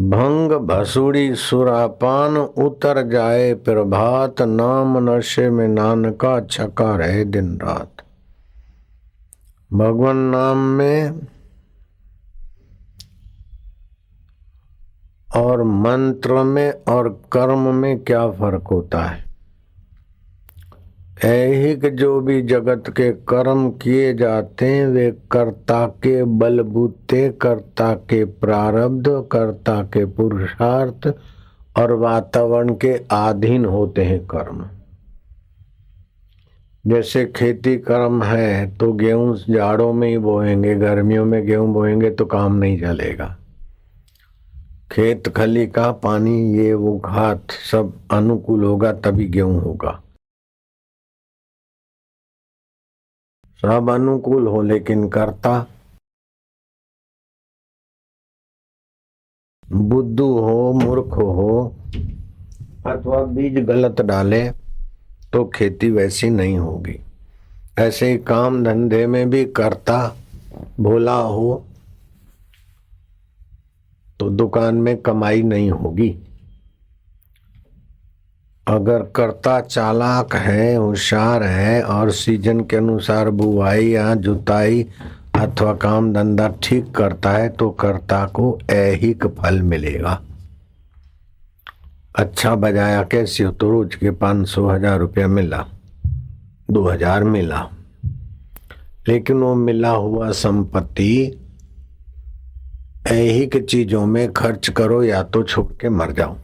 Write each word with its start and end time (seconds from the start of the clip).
भंग 0.00 0.52
भसूड़ी 0.52 1.34
सुरापान 1.34 2.36
उतर 2.36 3.08
जाए 3.08 3.54
प्रभात, 3.54 4.42
नाम 4.42 5.10
नशे 5.10 5.50
में 5.50 5.68
नानका 5.68 6.40
छका 6.40 6.96
रहे 6.96 7.24
दिन 7.24 7.58
रात। 7.62 7.92
भगवान 9.72 10.16
नाम 10.16 10.58
में 10.58 11.20
और 15.36 15.62
मंत्र 15.62 16.42
में 16.42 16.72
और 16.88 17.22
कर्म 17.32 17.74
में 17.74 18.04
क्या 18.04 18.30
फ़र्क 18.30 18.64
होता 18.70 19.02
है? 19.02 19.27
ऐहिक 21.24 21.96
जो 21.96 22.20
भी 22.20 22.42
जगत 22.42 22.84
के 22.88 23.10
कर्म 23.12 23.70
किए 23.70 24.14
जाते 24.14 24.66
हैं, 24.66 24.86
वे 24.86 25.10
कर्ता 25.32 25.86
के 25.86 26.24
बलबूते, 26.24 27.28
कर्ता 27.28 27.92
के 27.94 28.24
प्रारब्ध, 28.24 29.08
कर्ता 29.32 29.82
के 29.82 30.04
पुरुषार्थ 30.04 31.14
और 31.78 31.92
वातावरण 31.92 32.74
के 32.74 32.92
अधीन 33.10 33.64
होते 33.64 34.04
हैं 34.04 34.26
कर्म। 34.26 34.64
जैसे 36.86 37.24
खेती 37.26 37.76
कर्म 37.76 38.22
है 38.22 38.76
तो 38.76 38.92
गेहूँ 38.92 39.36
जाड़ों 39.50 39.92
में 39.92 40.08
ही 40.08 40.18
बोएँगे, 40.18 40.74
गर्मियों 40.74 41.24
में 41.24 41.46
गेहूँ 41.46 41.72
बोएँगे 41.72 42.10
तो 42.10 42.24
काम 42.24 42.54
नहीं 42.54 42.80
चलेगा। 42.80 43.36
खेत 44.92 45.28
खली 45.28 45.66
का 45.66 45.92
पानी, 45.92 46.58
ये 46.58 46.74
वो 46.74 46.98
घात 46.98 47.50
सब 47.72 47.92
अनुकूल 48.10 48.64
होगा, 48.64 48.92
तभी 48.92 49.26
गेहूँ 49.26 49.60
होगा। 49.60 50.02
सब 53.62 53.90
अनुकूल 53.90 54.46
हो, 54.46 54.62
लेकिन 54.62 55.08
करता 55.08 55.66
बुद्धू 59.66 60.26
हो, 60.38 60.72
मूर्ख 60.72 61.14
हो, 61.14 61.74
अथवा 62.86 63.22
बीज 63.24 63.58
गलत 63.64 64.00
डाले 64.00 64.42
तो 65.32 65.44
खेती 65.54 65.90
वैसी 65.90 66.30
नहीं 66.30 66.58
होगी। 66.58 66.98
ऐसे 67.78 68.10
ही 68.10 68.18
काम 68.18 68.62
धंधे 68.64 69.06
में 69.06 69.28
भी 69.30 69.44
करता 69.52 69.98
भोला 70.80 71.14
हो 71.14 71.64
तो 74.20 74.28
दुकान 74.30 74.74
में 74.76 74.96
कमाई 75.02 75.42
नहीं 75.42 75.70
होगी। 75.70 76.08
अगर 78.68 79.02
कर्ता 79.16 79.60
चालाक 79.60 80.34
है, 80.36 80.74
होशियार 80.76 81.42
है 81.42 81.82
और 81.84 82.10
सीज़न 82.12 82.60
के 82.60 82.76
अनुसार 82.76 83.30
बुआई 83.32 83.86
या 83.86 84.14
जुताई 84.16 84.82
अथवा 85.36 85.72
काम 85.74 86.12
धंधा 86.12 86.48
ठीक 86.62 86.90
करता 86.94 87.30
है 87.30 87.48
तो 87.50 87.68
कर्ता 87.80 88.24
को 88.34 88.58
ऐहिक 88.70 89.26
फल 89.36 89.60
मिलेगा। 89.62 90.20
अच्छा 92.14 92.54
बजाया 92.56 93.02
कैसे 93.04 93.44
हो? 93.44 93.50
तो 93.52 93.70
रोज 93.70 93.94
के 93.94 94.10
पाँच 94.12 94.48
सौ 94.48 94.66
हज़ार 94.68 94.98
रुपया 94.98 95.26
मिला, 95.28 95.64
दो 96.70 96.82
हज़ार 96.88 97.24
मिला। 97.24 97.60
लेकिन 99.08 99.36
वो 99.36 99.54
मिला 99.54 99.90
हुआ 99.90 100.30
संपत्ति, 100.32 101.38
ऐहिक 103.08 103.56
चीज़ों 103.64 104.04
में 104.06 104.32
खर्च 104.32 104.68
करो 104.70 105.02
या 105.02 105.22
तो 105.24 105.42
छोड़ 105.44 105.72
के 105.72 105.88
मर 105.90 106.12
जाओ। 106.12 106.36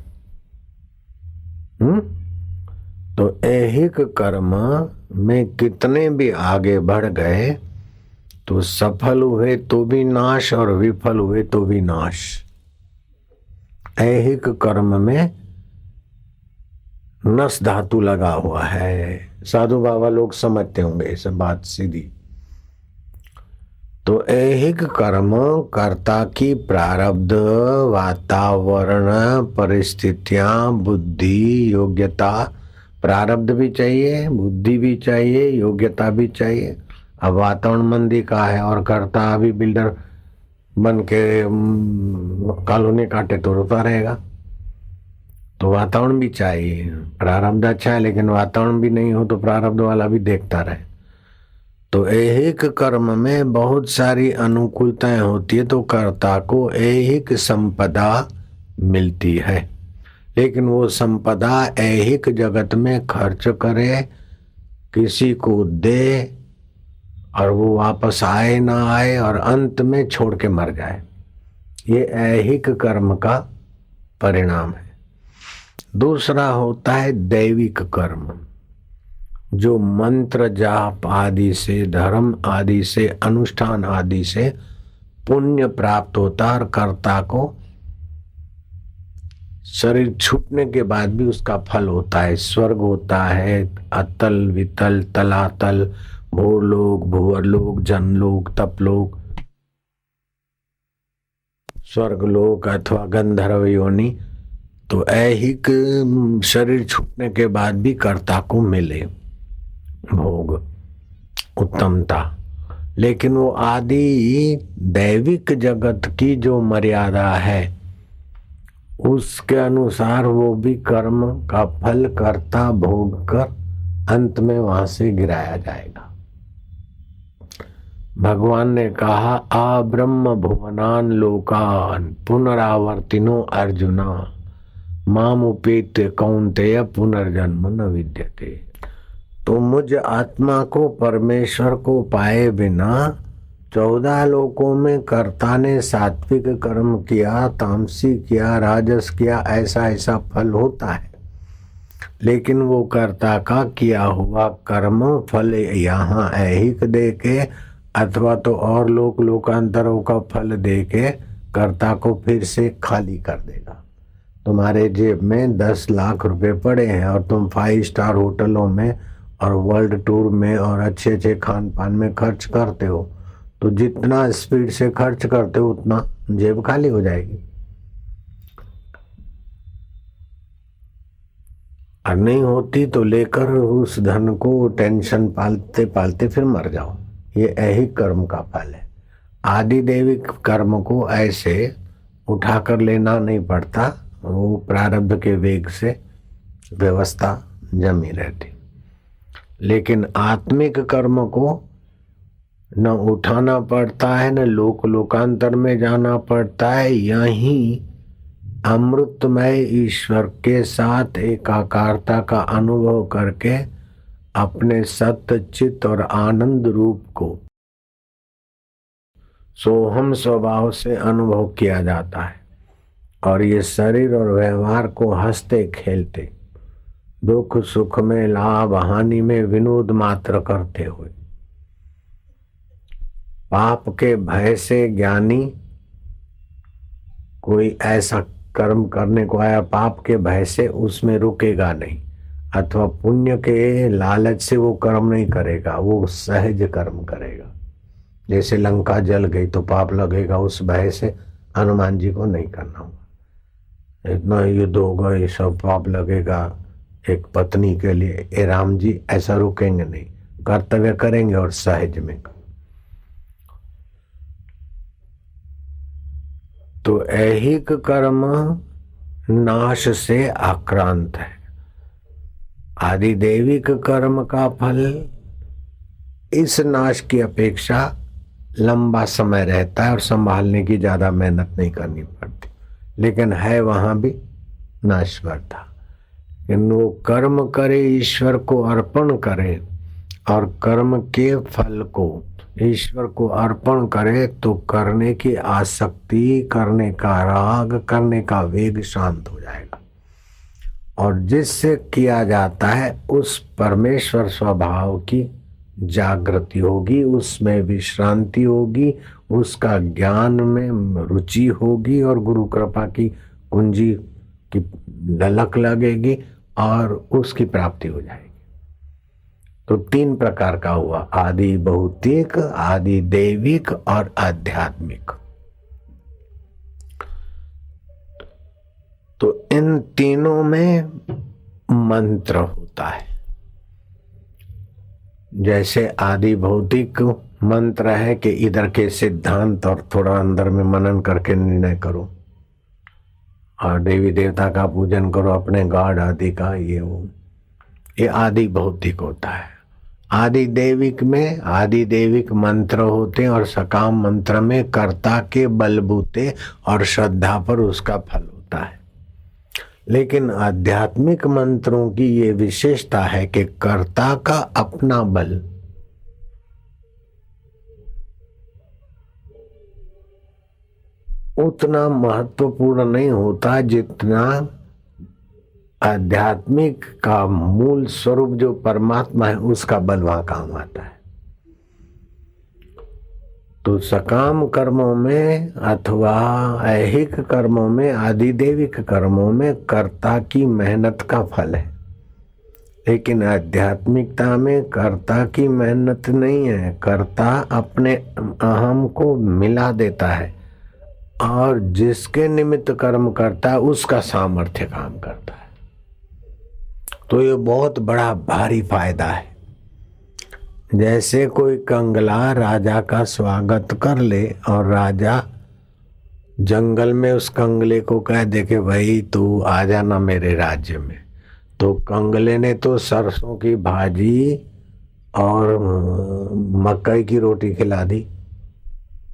हम्म? 1.84 2.00
तो 3.16 3.40
ऐहिक 3.44 4.00
कर्म 4.18 4.54
में 5.24 5.46
कितने 5.56 6.08
भी 6.10 6.30
आगे 6.30 6.78
बढ़ 6.80 7.04
गए 7.06 7.50
तो 8.48 8.60
सफल 8.60 9.22
हुए 9.22 9.56
तो 9.56 9.84
भी 9.84 10.04
नाश 10.04 10.52
और 10.54 10.70
विफल 10.72 11.18
हुए 11.18 11.42
तो 11.42 11.64
भी 11.64 11.80
नाश। 11.80 12.22
ऐहिक 13.98 14.48
कर्म 14.62 15.00
में 15.00 15.30
नस 17.26 17.62
धातु 17.62 18.00
लगा 18.00 18.32
हुआ 18.32 18.62
है। 18.62 19.28
साधु 19.44 19.80
बाबा 19.80 20.08
लोग 20.08 20.32
समझते 20.32 20.82
होंगे 20.82 21.06
इस 21.06 21.26
बात 21.26 21.64
सीधी 21.64 22.08
तो 24.06 24.24
ऐहिक 24.24 24.82
कर्म 24.84 25.32
कर्ता 25.74 26.24
की 26.24 26.54
प्रारब्ध, 26.54 27.32
वातावरण, 27.90 29.06
परिस्थितियाँ, 29.46 30.72
बुद्धि, 30.72 31.72
योग्यता। 31.72 32.52
प्रारब्ध 33.02 33.50
भी 33.50 33.68
चाहिए, 33.70 34.28
बुद्धि 34.28 34.76
भी 34.78 34.94
चाहिए, 34.96 35.48
योग्यता 35.48 36.10
भी 36.10 36.28
चाहिए। 36.28 36.76
अब 37.22 37.34
वातावरण 37.34 37.82
मंदी 37.82 38.22
का 38.22 38.44
है 38.44 38.62
और 38.62 38.82
कर्ता 38.82 39.34
अभी 39.34 39.52
बिल्डर 39.52 39.92
बन 40.78 41.00
के 41.00 41.42
कॉलोनी 42.64 43.06
काटे 43.06 43.38
तो 43.38 43.52
रोता 43.54 43.82
रहेगा। 43.82 44.18
तो 45.60 45.70
वातावरण 45.70 46.18
भी 46.20 46.28
चाहिए। 46.28 46.90
प्रारब्ध 47.18 47.64
अच्छा 47.64 47.92
है, 47.92 48.00
लेकिन 48.00 48.28
वातावरण 48.28 48.80
भी 48.80 48.90
नहीं 48.90 49.12
हो 49.12 49.24
तो 49.24 49.36
प्रारब्ध 49.36 49.80
वाला 49.80 50.08
भी 50.08 50.18
देखता 50.18 50.60
रहे। 50.60 50.93
तो 51.94 52.06
एक 52.06 52.64
कर्म 52.64 53.18
में 53.18 53.52
बहुत 53.52 53.90
सारी 53.90 54.30
अनुकूलताएँ 54.30 55.20
होती 55.20 55.56
है 55.56 55.66
तो 55.66 55.82
कर्ता 55.82 56.38
को 56.38 56.70
एक 56.70 57.32
संपदा 57.32 58.28
मिलती 58.80 59.36
है। 59.38 59.70
लेकिन 60.36 60.64
वो 60.64 60.88
संपदा 60.88 61.74
ऐहिक 61.78 62.28
जगत 62.28 62.74
में 62.74 63.06
खर्च 63.06 63.44
करे, 63.48 64.08
किसी 64.94 65.34
को 65.34 65.64
दे 65.64 66.38
और 67.36 67.50
वो 67.50 67.76
वापस 67.76 68.20
आए 68.24 68.58
ना 68.58 68.94
आए 68.94 69.16
और 69.18 69.36
अंत 69.36 69.82
में 69.82 70.08
छोड़ 70.08 70.34
के 70.34 70.48
मर 70.48 70.70
जाए। 70.70 71.02
ये 71.88 72.04
ऐहिक 72.04 72.70
कर्म 72.70 73.14
का 73.14 73.38
परिणाम 74.20 74.70
है। 74.70 74.90
दूसरा 75.96 76.46
होता 76.46 76.92
है 76.92 77.12
दैविक 77.12 77.78
कर्म। 77.78 78.40
जो 79.52 79.78
मंत्र 79.78 80.48
जाप 80.48 81.06
आदि 81.06 81.52
से, 81.54 81.86
धर्म 81.86 82.34
आदि 82.44 82.82
से, 82.84 83.08
अनुष्ठान 83.22 83.84
आदि 83.84 84.24
से 84.24 84.48
पुण्य 85.26 85.66
प्राप्त 85.66 86.16
होता 86.16 86.52
और 86.52 86.64
कर्ता 86.64 87.20
को 87.22 87.54
शरीर 89.64 90.12
छूटने 90.20 90.64
के 90.66 90.82
बाद 90.82 91.14
भी 91.14 91.24
उसका 91.24 91.58
फल 91.58 91.88
होता 91.88 92.20
है। 92.20 92.36
स्वर्ग 92.36 92.78
होता 92.78 93.22
है, 93.24 93.76
अतल, 93.92 94.34
वितल, 94.52 95.02
तलातल 95.14 95.84
भूलोक 96.34 97.04
भूअरलोक 97.04 97.80
जनलोक, 97.80 98.54
तपलोक, 98.58 99.18
स्वर्गलोक 101.84 102.68
अथवा 102.68 103.04
गंधर्व 103.06 103.64
योनि 103.66 104.16
तो 104.90 105.04
ऐहिक 105.06 105.66
शरीर 106.44 106.84
छूटने 106.84 107.28
के 107.28 107.46
बाद 107.46 107.74
भी 107.74 107.94
कर्ता 107.94 108.40
को 108.40 108.60
मिले। 108.60 109.06
भोग, 110.12 110.62
उत्तमता। 111.62 112.36
लेकिन 112.98 113.32
वो 113.32 113.50
आदि 113.50 114.56
दैविक 114.78 115.58
जगत 115.58 116.02
की 116.06 116.36
जो 116.36 116.60
मर्यादा 116.60 117.30
है, 117.30 117.74
उसके 119.00 119.56
अनुसार 119.56 120.26
वो 120.26 120.54
भी 120.54 120.74
कर्म 120.74 121.46
का 121.46 121.66
फल 121.66 122.14
करता 122.18 122.72
भोग 122.72 123.28
कर 123.28 123.64
अंत 124.14 124.40
में 124.40 124.58
वहाँ 124.58 124.86
से 124.86 125.12
गिराया 125.12 125.56
जाएगा। 125.56 126.10
भगवान 128.18 128.68
ने 128.68 128.90
कहा, 128.90 129.36
आ 129.52 129.80
ब्रह्म 129.80 130.34
भुवनान 130.34 131.12
लोकान, 131.12 132.16
पुनरावर्तिनो 132.28 133.40
अर्जुना। 133.40 134.30
माम 135.08 135.44
उपेत 135.44 136.14
कौनते 136.18 136.82
पुनर्जन्म 136.82 137.68
न 137.68 137.80
विद्यते। 137.80 138.63
तो 139.46 139.58
मुझ 139.60 139.94
आत्मा 139.94 140.64
को 140.64 140.88
परमेश्वर 140.88 141.74
को 141.74 142.02
पाए 142.02 142.50
बिना 142.50 143.18
चौदह 143.74 144.24
लोकों 144.24 144.74
में 144.74 145.02
कर्ता 145.02 145.56
ने 145.56 145.80
सात्विक 145.80 146.48
कर्म 146.62 146.96
किया, 146.98 147.48
तामसी 147.48 148.14
किया, 148.18 148.58
राजस 148.58 149.10
किया, 149.10 149.44
ऐसा 149.48 149.88
ऐसा 149.88 150.18
फल 150.18 150.50
होता 150.50 150.86
है। 150.86 151.12
लेकिन 152.22 152.62
वो 152.62 152.82
कर्ता 152.84 153.38
का 153.38 153.64
किया 153.64 154.04
हुआ 154.04 154.48
कर्म 154.48 155.20
फल 155.20 155.54
यहाँ 155.54 156.30
ऐहिक 156.30 156.84
दे 156.84 157.10
के 157.10 157.38
अथवा 157.94 158.34
तो 158.34 158.54
और 158.54 158.90
लोक 158.90 159.20
लोकांतरों 159.20 160.02
का 160.02 160.18
फल 160.18 160.56
दे 160.56 160.84
के 160.84 161.10
कर्ता 161.54 161.94
को 161.94 162.22
फिर 162.24 162.44
से 162.44 162.76
खाली 162.82 163.18
कर 163.18 163.40
देगा। 163.40 163.84
तुम्हारे 164.46 164.88
जेब 164.88 165.22
में 165.22 165.56
दस 165.56 165.86
लाख 165.90 166.26
रुपए 166.26 166.52
पड़े 166.52 166.86
हैं 166.86 167.06
और 167.06 167.22
तुम 167.22 167.48
फाइव 167.48 167.82
स्टार 167.82 168.14
होटलों 168.14 168.68
में 168.68 168.98
और 169.40 169.52
वर्ल्ड 169.52 170.04
टूर 170.04 170.30
में 170.32 170.56
और 170.56 170.80
अच्छे 170.80 171.10
अच्छे 171.10 171.34
खान 171.34 171.70
पान 171.70 171.92
में 171.92 172.14
खर्च 172.14 172.44
करते 172.46 172.86
हो 172.86 173.02
तो 173.62 173.70
जितना 173.70 174.30
स्पीड 174.30 174.70
से 174.70 174.90
खर्च 174.90 175.26
करते 175.26 175.60
हो, 175.60 175.70
उतना 175.70 176.04
जेब 176.30 176.62
खाली 176.62 176.88
हो 176.88 177.00
जाएगी। 177.00 177.38
और 182.06 182.16
नहीं 182.16 182.42
होती 182.42 182.84
तो 182.86 183.02
लेकर 183.02 183.50
उस 183.50 183.98
धन 184.00 184.34
को 184.36 184.66
टेंशन 184.68 185.28
पालते 185.28 185.84
पालते 185.86 186.28
फिर 186.28 186.44
मर 186.44 186.68
जाओ। 186.68 186.96
ये 187.36 187.46
ऐहिक 187.48 187.96
कर्म 187.96 188.24
का 188.26 188.40
फल 188.54 188.72
है। 188.74 188.88
आदि 189.44 189.80
देविक 189.82 190.30
कर्म 190.44 190.80
को 190.82 191.08
ऐसे 191.10 191.74
उठाकर 192.28 192.80
लेना 192.80 193.18
नहीं 193.18 193.40
पड़ता, 193.46 193.92
वो 194.24 194.56
प्रारब्ध 194.68 195.20
के 195.22 195.36
वेग 195.36 195.68
से 195.68 196.00
व्यवस्था 196.72 197.38
जमी 197.74 198.10
रहती। 198.10 198.53
लेकिन 199.60 200.06
आत्मिक 200.16 200.78
कर्म 200.78 201.26
को 201.26 201.64
न 202.78 202.88
उठाना 202.88 203.60
पड़ता 203.60 204.16
है, 204.16 204.30
न 204.30 204.38
लोक 204.38 204.86
लोकांतर 204.86 205.54
में 205.56 205.78
जाना 205.78 206.16
पड़ता 206.18 206.72
है। 206.72 206.92
यही 206.92 207.82
अमृतमय 208.66 209.60
ईश्वर 209.60 210.22
के 210.22 210.62
साथ 210.62 211.18
एकाकारता 211.18 212.20
का 212.20 212.40
अनुभव 212.40 213.06
करके 213.06 213.56
अपने 214.34 214.84
सत्य 214.84 215.38
चित्त 215.38 215.86
और 215.86 216.02
आनंद 216.02 216.66
रूप 216.66 217.04
को 217.14 217.38
सोहम 219.54 220.12
स्वभाव 220.12 220.70
से 220.70 220.96
अनुभव 220.96 221.48
किया 221.48 221.82
जाता 221.82 222.22
है 222.22 222.40
और 223.24 223.42
ये 223.42 223.62
शरीर 223.62 224.14
और 224.14 224.32
व्यवहार 224.32 224.86
को 224.86 225.12
हँसते 225.12 225.72
खेलते। 225.74 226.32
दुख, 227.24 227.58
सुख 227.58 228.00
में 228.00 228.28
लाभ, 228.28 228.74
हानि 228.74 229.20
में 229.20 229.44
विनोद 229.44 229.90
मात्र 229.90 230.40
करते 230.40 230.84
हुए। 230.84 231.08
पाप 233.50 233.88
के 233.88 234.16
भय 234.16 234.56
से 234.56 234.88
ज्ञानी 234.88 235.54
कोई 237.42 237.78
ऐसा 237.82 238.20
कर्म 238.56 238.84
करने 238.84 239.26
को 239.26 239.38
आया, 239.38 239.60
पाप 239.60 240.00
के 240.06 240.16
भय 240.16 240.44
से 240.44 240.68
उसमें 240.68 241.18
रुकेगा 241.18 241.72
नहीं। 241.72 242.02
अथवा 242.56 242.86
पुण्य 242.86 243.36
के 243.36 243.88
लालच 243.88 244.42
से 244.42 244.56
वो 244.56 244.74
कर्म 244.74 245.12
नहीं 245.12 245.26
करेगा, 245.26 245.76
वो 245.76 246.06
सहज 246.06 246.70
कर्म 246.74 247.04
करेगा। 247.04 247.54
जैसे 248.30 248.56
लंका 248.56 249.00
जल 249.00 249.24
गई 249.24 249.46
तो 249.46 249.62
पाप 249.62 249.92
लगेगा, 249.92 250.38
उस 250.38 250.62
भय 250.62 250.90
से 250.90 251.14
हनुमान 251.56 251.98
जी 251.98 252.12
को 252.12 252.24
नहीं 252.24 252.48
करना 252.48 252.78
होगा। 252.78 254.12
इतना 254.12 254.44
युद्ध 254.44 254.76
होगा, 254.76 255.14
ये 255.14 255.28
सब 255.28 255.58
पाप 255.58 255.88
लगेगा। 255.88 256.56
एक 257.10 257.26
पत्नी 257.26 257.74
के 257.76 257.92
लिए, 257.92 258.28
ए 258.32 258.44
राम 258.46 258.78
जी, 258.78 259.00
ऐसा 259.10 259.36
रुकेंगे 259.36 259.84
नहीं। 259.84 260.04
कर्तव्य 260.46 260.92
करेंगे 260.92 261.34
और 261.34 261.50
सहज 261.50 261.98
में। 261.98 262.20
तो 266.84 267.04
ऐहिक 267.04 267.72
कर्म 267.72 268.24
नाश 269.30 269.88
से 269.98 270.28
आक्रांत 270.28 271.16
है। 271.16 271.32
आदि 272.82 273.14
देविक 273.14 273.70
कर्म 273.70 274.24
का 274.24 274.48
फल 274.48 275.08
इस 276.32 276.60
नाश 276.60 277.00
की 277.00 277.20
अपेक्षा 277.20 277.96
लंबा 278.58 279.04
समय 279.04 279.44
रहता 279.44 279.84
है 279.84 279.92
और 279.92 280.00
संभालने 280.00 280.64
की 280.64 280.76
ज़्यादा 280.76 281.10
मेहनत 281.10 281.54
नहीं 281.58 281.70
करनी 281.70 282.02
पड़ती। 282.02 282.48
लेकिन 282.98 283.32
है 283.32 283.60
वहाँ 283.60 283.98
भी 284.00 284.14
नाश्वर 284.84 285.40
था। 285.40 285.73
लेकिन 286.50 286.72
वो 286.72 286.88
कर्म 287.06 287.46
करे, 287.46 287.80
ईश्वर 287.80 288.36
को 288.36 288.62
अर्पण 288.62 289.16
करे 289.16 289.60
और 290.30 290.46
कर्म 290.62 290.98
के 290.98 291.36
फल 291.36 291.82
को 291.82 292.22
ईश्वर 292.62 293.06
को 293.06 293.26
अर्पण 293.26 293.86
करे 293.86 294.26
तो 294.26 294.54
करने 294.54 295.14
की 295.14 295.34
आसक्ति, 295.34 296.48
करने 296.52 296.92
का 296.92 297.22
राग, 297.22 297.84
करने 297.88 298.22
का 298.22 298.40
वेग 298.40 298.80
शांत 298.82 299.28
हो 299.32 299.40
जाएगा। 299.40 299.80
और 300.98 301.18
जिससे 301.18 301.76
किया 301.94 302.24
जाता 302.24 302.68
है, 302.68 303.00
उस 303.10 303.38
परमेश्वर 303.38 304.28
स्वभाव 304.28 304.98
की 304.98 305.30
जागृति 305.78 306.58
होगी, 306.58 307.02
उसमें 307.04 307.62
विश्रांति 307.62 308.42
होगी, 308.42 308.94
उसका 309.30 309.78
ज्ञान 309.78 310.32
में 310.32 310.70
रुचि 311.06 311.46
होगी 311.46 312.02
और 312.02 312.18
गुरु 312.18 312.44
कृपा 312.44 312.86
की 312.86 313.08
कुंजी 313.50 313.92
की 314.52 314.58
ललक 315.06 315.58
लगेगी। 315.58 316.18
और 316.58 317.08
उसकी 317.12 317.44
प्राप्ति 317.44 317.88
हो 317.88 318.00
जाएगी। 318.00 318.30
तो 319.68 319.76
तीन 319.76 320.16
प्रकार 320.16 320.56
का 320.56 320.70
हुआ, 320.70 320.98
आदि 320.98 321.58
भौतिक, 321.58 322.38
आदि 322.38 323.00
देविक 323.00 323.72
और 323.72 324.14
आध्यात्मिक। 324.18 325.10
तो 329.20 329.48
इन 329.52 329.80
तीनों 329.80 330.44
में 330.44 330.84
मंत्र 331.70 332.36
होता 332.36 332.86
है। 332.86 333.14
जैसे 335.34 335.88
आदि 335.88 336.36
भौतिक 336.36 337.02
मंत्र 337.42 337.88
है 337.88 338.14
कि 338.14 338.30
इधर 338.30 338.70
के 338.70 338.90
सिद्धांत 338.90 339.66
और 339.66 339.88
थोड़ा 339.94 340.16
अंदर 340.16 340.50
में 340.50 340.64
मनन 340.64 341.00
करके 341.00 341.34
निर्णय 341.34 341.76
करो। 341.76 342.13
और 343.62 343.80
देवी 343.80 344.10
देवता 344.10 344.48
का 344.48 344.66
पूजन 344.66 345.10
करो, 345.10 345.30
अपने 345.30 345.64
गॉड 345.64 345.98
आदि 345.98 346.32
का 346.32 346.54
ये 346.54 346.80
वो। 346.80 347.06
ये 348.00 348.06
आदि 348.06 348.48
भौतिक 348.48 349.00
होता 349.00 349.28
है। 349.28 349.54
आदि 350.12 350.46
देविक 350.46 351.02
में, 351.02 351.40
आदि 351.40 351.84
देविक 351.84 352.32
मंत्र 352.32 352.78
होते 352.78 353.22
हैं 353.22 353.30
और 353.30 353.46
सकाम 353.46 354.02
मंत्र 354.02 354.40
में 354.40 354.70
कर्ता 354.70 355.18
के 355.32 355.46
बलबूते 355.46 356.34
और 356.66 356.84
श्रद्धा 356.84 357.38
पर 357.38 357.60
उसका 357.60 357.98
फल 357.98 358.20
होता 358.20 358.58
है। 358.58 358.80
लेकिन 359.88 360.30
आध्यात्मिक 360.30 361.26
मंत्रों 361.26 361.90
की 361.90 362.06
ये 362.06 362.32
विशेषता 362.32 363.00
है 363.00 363.26
कि 363.26 363.44
कर्ता 363.44 364.14
का 364.14 364.34
अपना 364.34 365.02
बल 365.02 365.42
उतना 371.38 371.88
महत्वपूर्ण 371.88 372.84
नहीं 372.84 373.10
होता 373.10 373.60
जितना 373.60 374.48
आध्यात्मिक 375.82 376.84
का 377.04 377.26
मूल 377.26 377.86
स्वरूप 377.86 378.30
जो 378.30 378.52
परमात्मा 378.52 379.26
है, 379.26 379.36
उसका 379.36 379.78
बल 379.78 380.00
वहाँ 380.00 380.24
काम 380.24 380.52
आता 380.52 380.82
है। 380.82 380.94
तो 383.64 383.78
सकाम 383.78 384.46
कर्मों 384.46 384.94
में 384.94 385.52
अथवा 385.52 386.60
ऐहिक 386.64 387.20
कर्मों 387.20 387.68
में, 387.68 387.92
आदिदेविक 387.92 388.80
कर्मों 388.80 389.32
में 389.32 389.56
कर्ता 389.56 390.18
की 390.18 390.46
मेहनत 390.46 390.98
का 391.10 391.22
फल 391.22 391.54
है। 391.54 391.74
लेकिन 392.88 393.22
आध्यात्मिकता 393.22 394.36
में 394.36 394.64
कर्ता 394.64 395.24
की 395.24 395.48
मेहनत 395.48 396.08
नहीं 396.08 396.48
है, 396.48 396.80
कर्ता 396.82 397.46
अपने 397.52 397.94
अहम 398.42 398.88
को 398.88 399.16
मिला 399.16 399.72
देता 399.72 400.06
है। 400.06 400.43
और 401.22 401.58
जिसके 401.60 402.28
निमित्त 402.28 402.72
कर्म 402.72 403.10
करता 403.10 403.50
है, 403.50 403.58
उसका 403.58 404.00
सामर्थ्य 404.00 404.64
काम 404.64 404.98
करता 404.98 405.34
है। 405.34 405.44
तो 407.10 407.22
ये 407.22 407.34
बहुत 407.34 407.78
बड़ा 407.78 408.14
भारी 408.14 408.62
फ़ायदा 408.62 409.04
है। 409.04 409.36
जैसे 410.74 411.26
कोई 411.26 411.56
कंगला 411.56 412.32
राजा 412.32 412.80
का 412.80 413.04
स्वागत 413.04 413.68
कर 413.82 413.98
ले 413.98 414.34
और 414.48 414.66
राजा 414.66 415.24
जंगल 416.40 416.92
में 416.92 417.12
उस 417.12 417.28
कंगले 417.28 417.80
को 417.80 418.00
कह 418.00 418.24
दे 418.24 418.42
कि, 418.42 418.58
भाई, 418.58 419.02
तू 419.12 419.42
आ 419.42 419.64
जाना 419.64 419.98
मेरे 419.98 420.34
राज्य 420.34 420.78
में। 420.78 421.04
तो 421.60 421.74
कंगले 421.74 422.38
ने 422.38 422.54
तो 422.54 422.78
सरसों 422.78 423.36
की 423.36 423.56
भाजी 423.56 424.46
और 425.14 425.58
मकई 426.34 427.04
की 427.04 427.18
रोटी 427.18 427.54
खिला 427.54 427.84
दी 427.84 428.08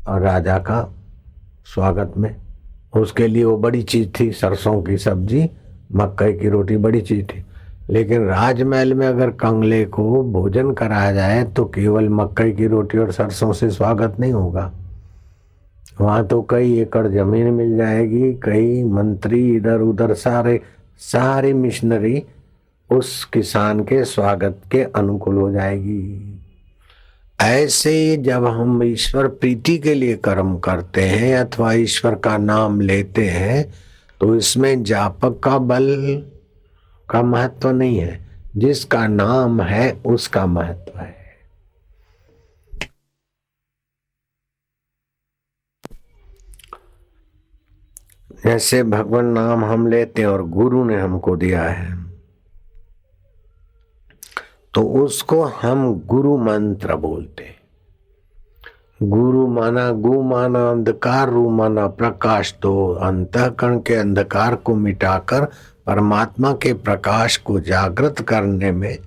और 0.08 0.20
राजा 0.20 0.58
का 0.58 0.94
स्वागत 1.64 2.12
में। 2.16 2.36
उसके 2.96 3.26
लिए 3.26 3.44
वो 3.44 3.56
बड़ी 3.56 3.82
चीज़ 3.82 4.08
थी, 4.20 4.32
सरसों 4.32 4.82
की 4.82 4.98
सब्ज़ी 4.98 5.50
मकई 5.94 6.32
की 6.32 6.48
रोटी, 6.48 6.76
बड़ी 6.76 7.00
चीज़ 7.00 7.26
थी। 7.26 7.44
लेकिन 7.90 8.24
राजमहल 8.24 8.94
में 8.94 9.06
अगर 9.06 9.30
कंगले 9.30 9.84
को 9.84 10.22
भोजन 10.22 10.72
कराया 10.72 11.12
जाए 11.12 11.44
तो 11.44 11.64
केवल 11.64 12.08
मकई 12.08 12.52
की 12.52 12.66
रोटी 12.66 12.98
और 12.98 13.12
सरसों 13.12 13.52
से 13.52 13.70
स्वागत 13.70 14.16
नहीं 14.20 14.32
होगा। 14.32 14.72
वहाँ 16.00 16.26
तो 16.26 16.46
कई 16.50 16.78
एकड़ 16.78 17.08
ज़मीन 17.08 17.46
मिल 17.46 17.76
जाएगी, 17.76 18.32
कई 18.32 18.84
मंत्री 18.84 19.56
इधर 19.56 19.80
उधर, 19.80 20.14
सारे, 20.14 20.60
सारी 20.98 21.52
मिशनरी 21.52 22.22
उस 22.90 23.24
किसान 23.24 23.80
के 23.80 24.04
स्वागत 24.04 24.58
के 24.72 24.82
अनुकूल 24.82 25.34
हो 25.34 25.50
जाएगी। 25.50 26.39
ऐसे 27.40 28.16
जब 28.16 28.46
हम 28.46 28.82
ईश्वर 28.82 29.28
प्रीति 29.28 29.78
के 29.78 29.94
लिए 29.94 30.16
कर्म 30.16 30.58
करते 30.58 31.02
हैं 31.04 31.38
अथवा 31.38 31.72
ईश्वर 31.72 32.14
का 32.14 32.38
नाम 32.38 32.80
लेते 32.80 33.28
हैं 33.28 33.74
तो 34.20 34.36
इसमें 34.36 34.82
जापक 34.82 35.40
का 35.44 35.58
बल 35.58 35.86
का 37.10 37.22
महत्व 37.22 37.70
नहीं 37.70 37.98
है। 37.98 38.30
जिसका 38.56 39.06
नाम 39.06 39.62
है, 39.62 39.92
उसका 39.92 40.46
महत्व 40.46 40.98
है। 40.98 41.16
जैसे 48.44 48.82
भगवान 48.82 49.26
नाम 49.26 49.64
हम 49.64 49.86
लेते 49.86 50.22
हैं 50.22 50.28
और 50.28 50.46
गुरु 50.46 50.84
ने 50.84 51.00
हमको 51.00 51.36
दिया 51.36 51.62
है। 51.62 51.99
तो 54.74 54.82
उसको 54.82 55.42
हम 55.42 56.02
गुरु 56.06 56.36
मंत्र 56.36 56.96
बोलते 56.96 57.60
गुरु 59.02 59.46
माना 59.46 59.90
गु 59.90 60.22
माना 60.22 60.70
अंधकार, 60.70 61.30
रू 61.30 61.50
माना 61.50 61.86
प्रकाश 61.86 62.54
तो 62.62 62.92
अंतकरण 62.92 63.78
के 63.78 63.94
अंधकार 63.94 64.54
को 64.54 64.74
मिटाकर 64.74 65.44
परमात्मा 65.86 66.52
के 66.52 66.72
प्रकाश 66.72 67.36
को 67.36 67.60
जागृत 67.60 68.20
करने 68.20 68.72
में 68.72 68.98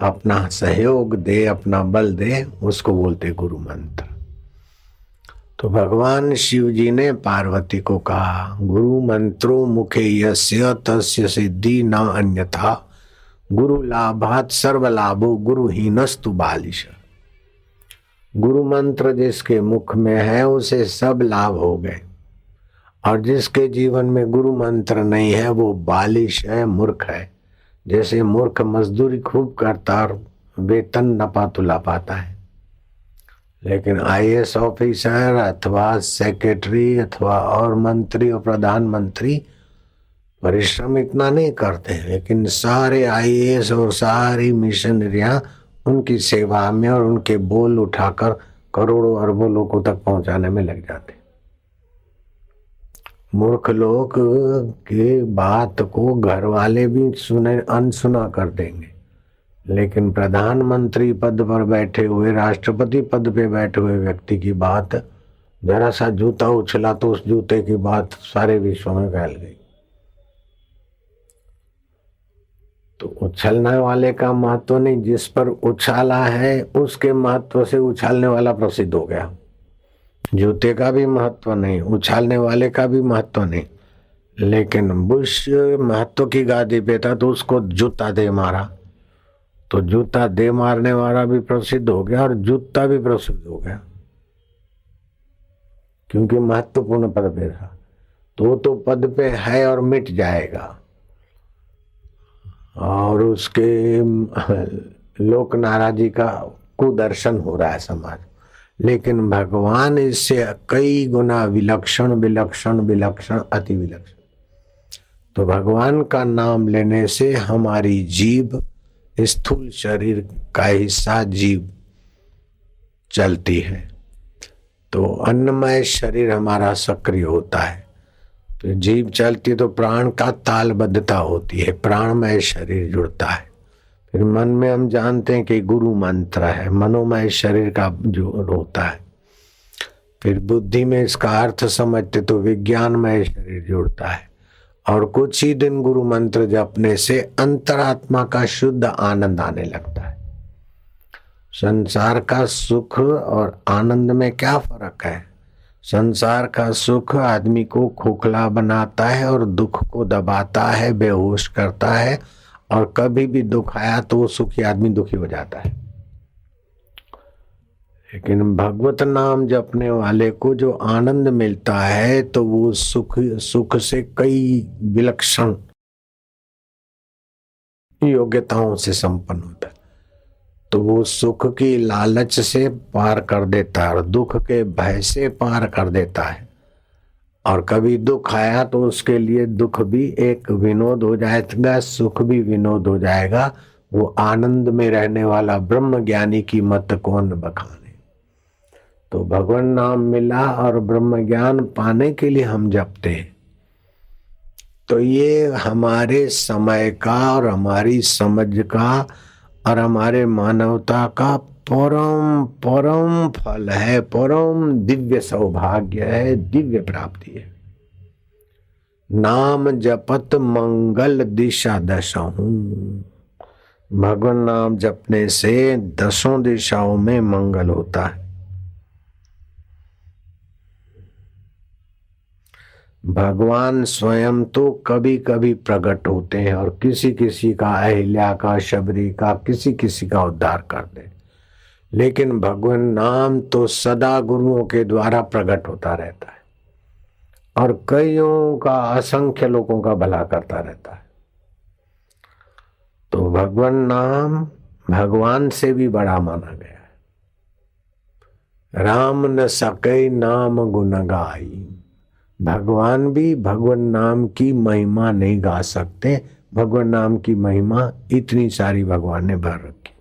अपना 0.00 0.48
सहयोग 0.48 1.16
दे, 1.16 1.46
अपना 1.46 1.82
बल 1.82 2.14
दे, 2.14 2.46
उसको 2.62 2.92
बोलते 2.92 3.30
गुरु 3.30 3.58
मंत्र। 3.58 4.04
तो 5.58 5.68
भगवान 5.68 6.34
शिव 6.34 6.70
जी 6.70 6.90
ने 6.90 7.12
पार्वती 7.12 7.80
को 7.80 7.98
कहा, 7.98 8.58
गुरु 8.60 9.00
मंत्रो 9.00 9.66
मुखे 9.66 10.20
यस्य 10.20 10.74
तस्य 10.74 11.28
सिद्धि 11.28 11.82
न 11.82 11.92
अन्यथा। 11.92 12.89
गुरु 13.52 13.82
लाभात 13.82 14.50
सर्व 14.50 14.86
लाभो, 14.86 15.36
गुरु 15.36 15.68
हीनस्तु 15.68 16.32
बालिश। 16.32 16.88
गुरु 18.36 18.64
मंत्र 18.64 19.12
जिसके 19.12 19.60
मुख 19.60 19.96
में 19.96 20.16
है, 20.16 20.48
उसे 20.48 20.84
सब 20.84 21.20
लाभ 21.22 21.56
हो 21.56 21.78
गए। 21.78 22.00
और 23.06 23.20
जिसके 23.20 23.68
जीवन 23.68 24.04
में 24.04 24.30
गुरु 24.30 24.56
मंत्र 24.56 24.96
नहीं 24.96 25.32
है, 25.32 25.50
वो 25.50 25.72
बालिश 25.72 26.46
है, 26.46 26.64
मूर्ख 26.64 27.06
है। 27.10 27.32
जैसे 27.88 28.22
मूर्ख 28.22 28.62
मजदूरी 28.62 29.20
खूब 29.20 29.54
करता 29.58 30.02
और 30.02 30.24
वेतन 30.58 31.04
न 31.04 31.26
पातुला 31.26 31.78
पाता 31.78 32.14
है। 32.14 32.36
लेकिन 33.64 34.00
आईएएस 34.00 34.56
ऑफिसर 34.56 35.34
अथवा 35.34 35.98
सेक्रेटरी 35.98 36.98
अथवा 36.98 37.38
और 37.38 37.74
मंत्री 37.74 38.30
और 38.30 38.40
प्रधानमंत्री 38.40 39.46
परिश्रम 40.42 40.98
इतना 40.98 41.30
नहीं 41.30 41.52
करते, 41.52 41.94
लेकिन 42.08 42.44
सारे 42.44 43.04
आईएएस 43.04 43.72
और 43.72 43.92
सारी 43.92 44.52
मिशनरियाँ 44.52 45.42
उनकी 45.86 46.18
सेवा 46.18 46.70
में 46.70 46.88
और 46.88 47.02
उनके 47.02 47.36
बोल 47.36 47.78
उठाकर 47.78 48.36
करोड़ों 48.74 49.22
अरबों 49.22 49.50
लोगों 49.54 49.82
तक 49.82 50.02
पहुँचाने 50.06 50.48
में 50.48 50.62
लग 50.62 50.80
जाते। 50.88 51.14
मूर्ख 53.34 53.70
लोग 53.70 54.14
के 54.86 55.22
बात 55.24 55.82
को 55.82 56.14
घर 56.14 56.44
वाले 56.44 56.86
भी 56.86 57.10
सुने, 57.12 57.56
अनसुना 57.58 58.28
कर 58.28 58.48
देंगे। 58.48 58.88
लेकिन 59.66 60.10
प्रधानमंत्री 60.12 61.12
पद 61.12 61.42
पर 61.42 61.64
बैठे 61.64 62.04
हुए, 62.04 62.32
राष्ट्रपति 62.32 63.00
पद 63.02 63.32
पे 63.34 63.46
बैठे 63.46 63.80
हुए 63.80 63.98
व्यक्ति 63.98 64.38
की 64.38 64.52
बात, 64.52 64.96
जरा 65.62 65.90
सा 65.90 66.08
जूता 66.10 66.48
उछला 66.48 66.92
तो 66.92 67.12
उस 67.12 67.26
जूते 67.26 67.62
की 67.62 67.76
बात 67.76 68.12
सारे 68.12 68.58
विश्व 68.58 68.92
में 68.92 69.08
फैल 69.10 69.34
गई। 69.34 69.56
तो 73.00 73.14
उछलने 73.22 73.76
वाले 73.76 74.12
का 74.12 74.32
महत्व 74.32 74.78
नहीं, 74.78 75.02
जिस 75.02 75.26
पर 75.26 75.48
उछाला 75.48 76.24
है, 76.24 76.62
उसके 76.62 77.12
महत्व 77.12 77.64
से 77.64 77.78
उछालने 77.78 78.26
वाला 78.26 78.52
प्रसिद्ध 78.52 78.94
हो 78.94 79.06
गया। 79.06 79.32
जूते 80.34 80.74
का 80.74 80.90
भी 80.90 81.06
महत्व 81.06 81.54
नहीं, 81.54 81.80
उछालने 81.80 82.36
वाले 82.36 82.70
का 82.70 82.86
भी 82.86 83.02
महत्व 83.02 83.44
नहीं। 83.44 83.62
लेकिन 84.38 84.90
बुश 84.90 85.48
महत्व 85.80 86.26
की 86.26 86.44
गादी 86.44 86.80
पे 86.80 86.98
था 86.98 87.14
तो 87.14 87.28
उसको 87.28 87.60
जूता 87.60 88.10
दे 88.10 88.30
मारा। 88.30 88.70
तो 89.70 89.80
जूता 89.80 90.28
दे 90.28 90.52
मारने 90.52 90.92
वाला 90.92 91.24
भी 91.24 91.40
प्रसिद्ध 91.40 91.88
हो 91.88 92.04
गया 92.04 92.22
और 92.22 92.34
जूता 92.34 92.86
भी 92.86 92.98
प्रसिद्ध 92.98 93.46
हो 93.46 93.56
गया। 93.56 93.80
क्योंकि 96.10 96.38
महत्वपूर्ण 96.38 97.10
पद 97.10 97.22
पे 97.22 97.50
था। 97.50 97.78
तो 98.38 98.56
तो 98.56 98.74
पद 98.74 99.14
पे 99.16 99.30
है 99.30 99.66
और 99.66 99.80
मिट 99.80 100.10
जाएगा। 100.10 100.79
और 102.80 103.22
उसके, 103.22 104.00
लोक 105.24 105.56
नाराजी 105.56 106.10
का 106.10 106.56
कुदर्शन 106.78 107.38
हो 107.38 107.56
रहा 107.56 107.70
है 107.70 107.78
समाज। 107.78 108.18
लेकिन 108.80 109.30
भगवान 109.30 109.98
इससे 109.98 110.46
कई 110.68 111.06
गुना 111.06 111.44
विलक्षण 111.44 112.12
विलक्षण 112.12 112.80
विलक्षण, 112.80 113.40
अति 113.52 113.76
विलक्षण। 113.76 114.14
तो 115.36 115.46
भगवान 115.46 116.02
का 116.02 116.24
नाम 116.24 116.68
लेने 116.68 117.06
से 117.06 117.32
हमारी 117.32 118.04
जीव 118.04 118.64
स्थूल 119.20 119.70
शरीर 119.70 120.28
का 120.54 120.64
हिस्सा 120.64 121.24
जीव 121.24 121.70
चलती 123.12 123.60
है। 123.60 123.90
तो 124.92 125.04
अन्नमय 125.04 125.82
शरीर 125.82 126.30
हमारा 126.30 126.74
सक्रिय 126.74 127.22
होता 127.22 127.58
है। 127.58 127.89
तो 128.60 128.74
जीव 128.74 129.10
चलती 129.10 129.54
तो 129.54 129.68
प्राण 129.68 130.10
का 130.10 130.30
तालबद्धता 130.30 131.16
होती 131.16 131.58
है, 131.58 131.72
प्राणमय 131.72 132.40
शरीर 132.40 132.90
जुड़ता 132.90 133.26
है। 133.26 133.50
फिर 134.12 134.24
मन 134.24 134.48
में 134.48 134.72
हम 134.72 134.88
जानते 134.88 135.34
हैं 135.34 135.44
कि 135.44 135.60
गुरु 135.60 135.94
मंत्र 135.94 136.44
है, 136.44 136.70
मनोमय 136.70 137.28
शरीर 137.28 137.70
का 137.70 137.98
जो 138.00 138.30
होता 138.30 138.82
है। 138.82 139.00
फिर 140.22 140.38
बुद्धि 140.38 140.84
में 140.84 141.04
इसका 141.04 141.40
अर्थ 141.40 141.64
समझते 141.64 142.20
तो 142.20 142.38
विज्ञानमय 142.38 143.24
शरीर 143.24 143.64
जुड़ता 143.68 144.06
है। 144.06 144.30
और 144.88 145.04
कुछ 145.04 145.44
ही 145.44 145.54
दिन 145.54 145.82
गुरु 145.82 146.04
मंत्र 146.04 146.46
जपने 146.46 146.96
से 146.96 147.20
अंतरात्मा 147.38 148.24
का 148.24 148.46
शुद्ध 148.46 148.84
आनंद 148.84 149.40
आने 149.40 149.62
लगता 149.62 150.02
है। 150.02 150.20
संसार 151.52 152.20
का 152.20 152.46
सुख 152.46 152.98
और 152.98 153.62
आनंद 153.68 154.10
में 154.10 154.32
क्या 154.32 154.58
फ़र्क 154.58 155.04
है? 155.04 155.29
संसार 155.84 156.46
का 156.46 156.70
सुख 156.72 157.14
आदमी 157.16 157.64
को 157.64 157.88
खोखला 157.88 158.48
बनाता 158.48 159.08
है 159.08 159.30
और 159.30 159.44
दुख 159.44 159.84
को 159.90 160.04
दबाता 160.04 160.64
है, 160.64 160.92
बेहोश 160.92 161.46
करता 161.48 161.92
है। 161.92 162.18
और 162.70 162.92
कभी 162.96 163.26
भी 163.26 163.42
दुख 163.42 163.76
आया 163.76 164.00
तो 164.00 164.16
वो 164.16 164.26
सुखी 164.26 164.62
आदमी 164.62 164.88
दुखी 164.88 165.16
हो 165.16 165.26
जाता 165.26 165.58
है। 165.58 165.70
लेकिन 168.10 168.56
भगवत 168.56 169.02
नाम 169.02 169.46
जपने 169.46 169.90
वाले 169.90 170.30
को 170.30 170.54
जो 170.54 170.70
आनंद 170.72 171.28
मिलता 171.28 171.78
है 171.78 172.22
तो 172.22 172.44
वो 172.44 172.72
सुख 172.72 173.18
सुख 173.18 173.76
से 173.78 174.02
कई 174.18 174.60
विलक्षण 174.82 175.54
योग्यताओं 178.02 178.74
से 178.76 178.92
संपन्न 178.92 179.42
होता 179.42 179.68
है। 179.68 179.79
तो 180.72 180.80
वो 180.80 181.04
सुख 181.04 181.56
की 181.56 181.76
लालच 181.76 182.40
से 182.40 182.68
पार 182.68 183.20
कर 183.20 183.44
देता 183.44 183.82
है 183.82 183.94
और 183.94 184.02
दुख 184.02 184.36
के 184.36 184.64
भय 184.64 185.00
से 185.00 185.28
पार 185.28 185.66
कर 185.66 185.88
देता 185.88 186.22
है। 186.22 186.48
और 187.46 187.66
कभी 187.68 187.96
दुख 187.96 188.34
आया 188.34 188.64
तो 188.64 188.84
उसके 188.84 189.18
लिए 189.18 189.46
दुख 189.46 189.82
भी 189.82 190.16
एक 190.18 190.50
विनोद 190.50 191.02
हो 191.02 191.16
जाएगा, 191.16 191.80
सुख 191.80 192.22
भी 192.22 192.40
विनोद 192.42 192.86
हो 192.86 192.98
जाएगा। 192.98 193.52
वो 193.94 194.14
आनंद 194.18 194.68
में 194.68 194.90
रहने 194.90 195.24
वाला 195.24 195.58
ब्रह्म 195.58 196.04
ज्ञानी 196.04 196.42
की 196.42 196.60
मत 196.60 197.00
कौन 197.02 197.30
बखाने? 197.30 197.92
तो 199.12 199.24
भगवान 199.24 199.64
नाम 199.64 200.00
मिला 200.00 200.52
और 200.52 200.80
ब्रह्म 200.80 201.26
ज्ञान 201.26 201.60
पाने 201.60 202.12
के 202.12 202.30
लिए 202.30 202.42
हम 202.42 202.70
जपते 202.70 203.10
हैं। 203.10 203.36
तो 204.88 204.98
ये 204.98 205.46
हमारे 205.46 206.28
समय 206.28 206.90
का 206.90 207.36
और 207.36 207.46
हमारी 207.46 208.02
समझ 208.02 208.58
का 208.58 209.06
और 209.66 209.78
हमारे 209.78 210.26
मानवता 210.26 211.06
का 211.06 211.36
परम 211.72 212.44
परम 212.44 213.28
फल 213.28 213.68
है, 213.68 214.00
परम 214.00 214.72
दिव्य 214.72 215.20
सौभाग्य 215.20 216.04
है, 216.04 216.36
दिव्य 216.36 216.80
प्राप्ति 216.80 217.30
है। 217.30 217.54
नाम 219.12 219.70
जपत 219.70 220.34
मंगल 220.34 221.24
दिशा 221.24 221.78
दशा 221.78 222.22
भगवान 223.92 224.36
नाम 224.36 224.76
जपने 224.76 225.28
से 225.28 225.76
दसों 225.76 226.42
दिशाओं 226.42 226.96
में 226.96 227.20
मंगल 227.20 227.68
होता 227.68 228.06
है। 228.06 228.29
भगवान 233.06 233.84
स्वयं 233.84 234.44
तो 234.44 234.70
कभी 234.70 235.18
कभी 235.18 235.54
प्रकट 235.54 236.08
होते 236.08 236.38
हैं 236.38 236.54
और 236.54 236.78
किसी 236.82 237.12
किसी 237.12 237.54
का 237.54 237.72
अहिल्या 237.72 238.34
का, 238.34 238.58
शबरी 238.58 239.10
का 239.10 239.34
किसी 239.34 239.72
किसी 239.72 240.08
का 240.08 240.24
उद्धार 240.24 240.64
कर 240.70 240.80
दे। 240.80 241.10
लेकिन 241.92 242.40
भगवान 242.40 242.80
नाम 242.80 243.40
तो 243.40 243.66
सदा 243.66 244.20
गुरुओं 244.20 244.64
के 244.64 244.84
द्वारा 244.84 245.22
प्रकट 245.22 245.68
होता 245.68 245.94
रहता 245.94 246.26
है 246.28 246.40
और 247.56 247.84
कईयों 247.88 248.58
का, 248.58 248.74
असंख्य 248.74 249.48
लोगों 249.48 249.80
का 249.80 249.94
भला 249.94 250.24
करता 250.24 250.60
रहता 250.60 250.94
है। 250.94 251.02
तो 253.12 253.30
भगवान 253.30 253.74
नाम 253.74 254.48
भगवान 254.90 255.48
से 255.48 255.72
भी 255.72 255.88
बड़ा 255.88 256.18
माना 256.18 256.52
गया 256.52 256.68
है। 256.68 256.90
राम 258.84 259.26
न 259.26 259.46
सके 259.46 260.08
नाम 260.08 260.70
गुण 260.70 261.06
गाई। 261.06 261.79
भगवान 262.42 263.12
भी 263.12 263.34
भगवान 263.34 263.80
नाम 263.80 264.28
की 264.28 264.52
महिमा 264.52 265.12
नहीं 265.12 265.44
गा 265.44 265.62
सकते। 265.62 266.24
भगवान 266.54 266.88
नाम 266.88 267.18
की 267.18 267.34
महिमा 267.34 267.92
इतनी 268.10 268.50
सारी 268.50 268.84
भगवान 268.84 269.26
ने 269.26 269.36
भर 269.36 269.54
रखी। 269.54 269.94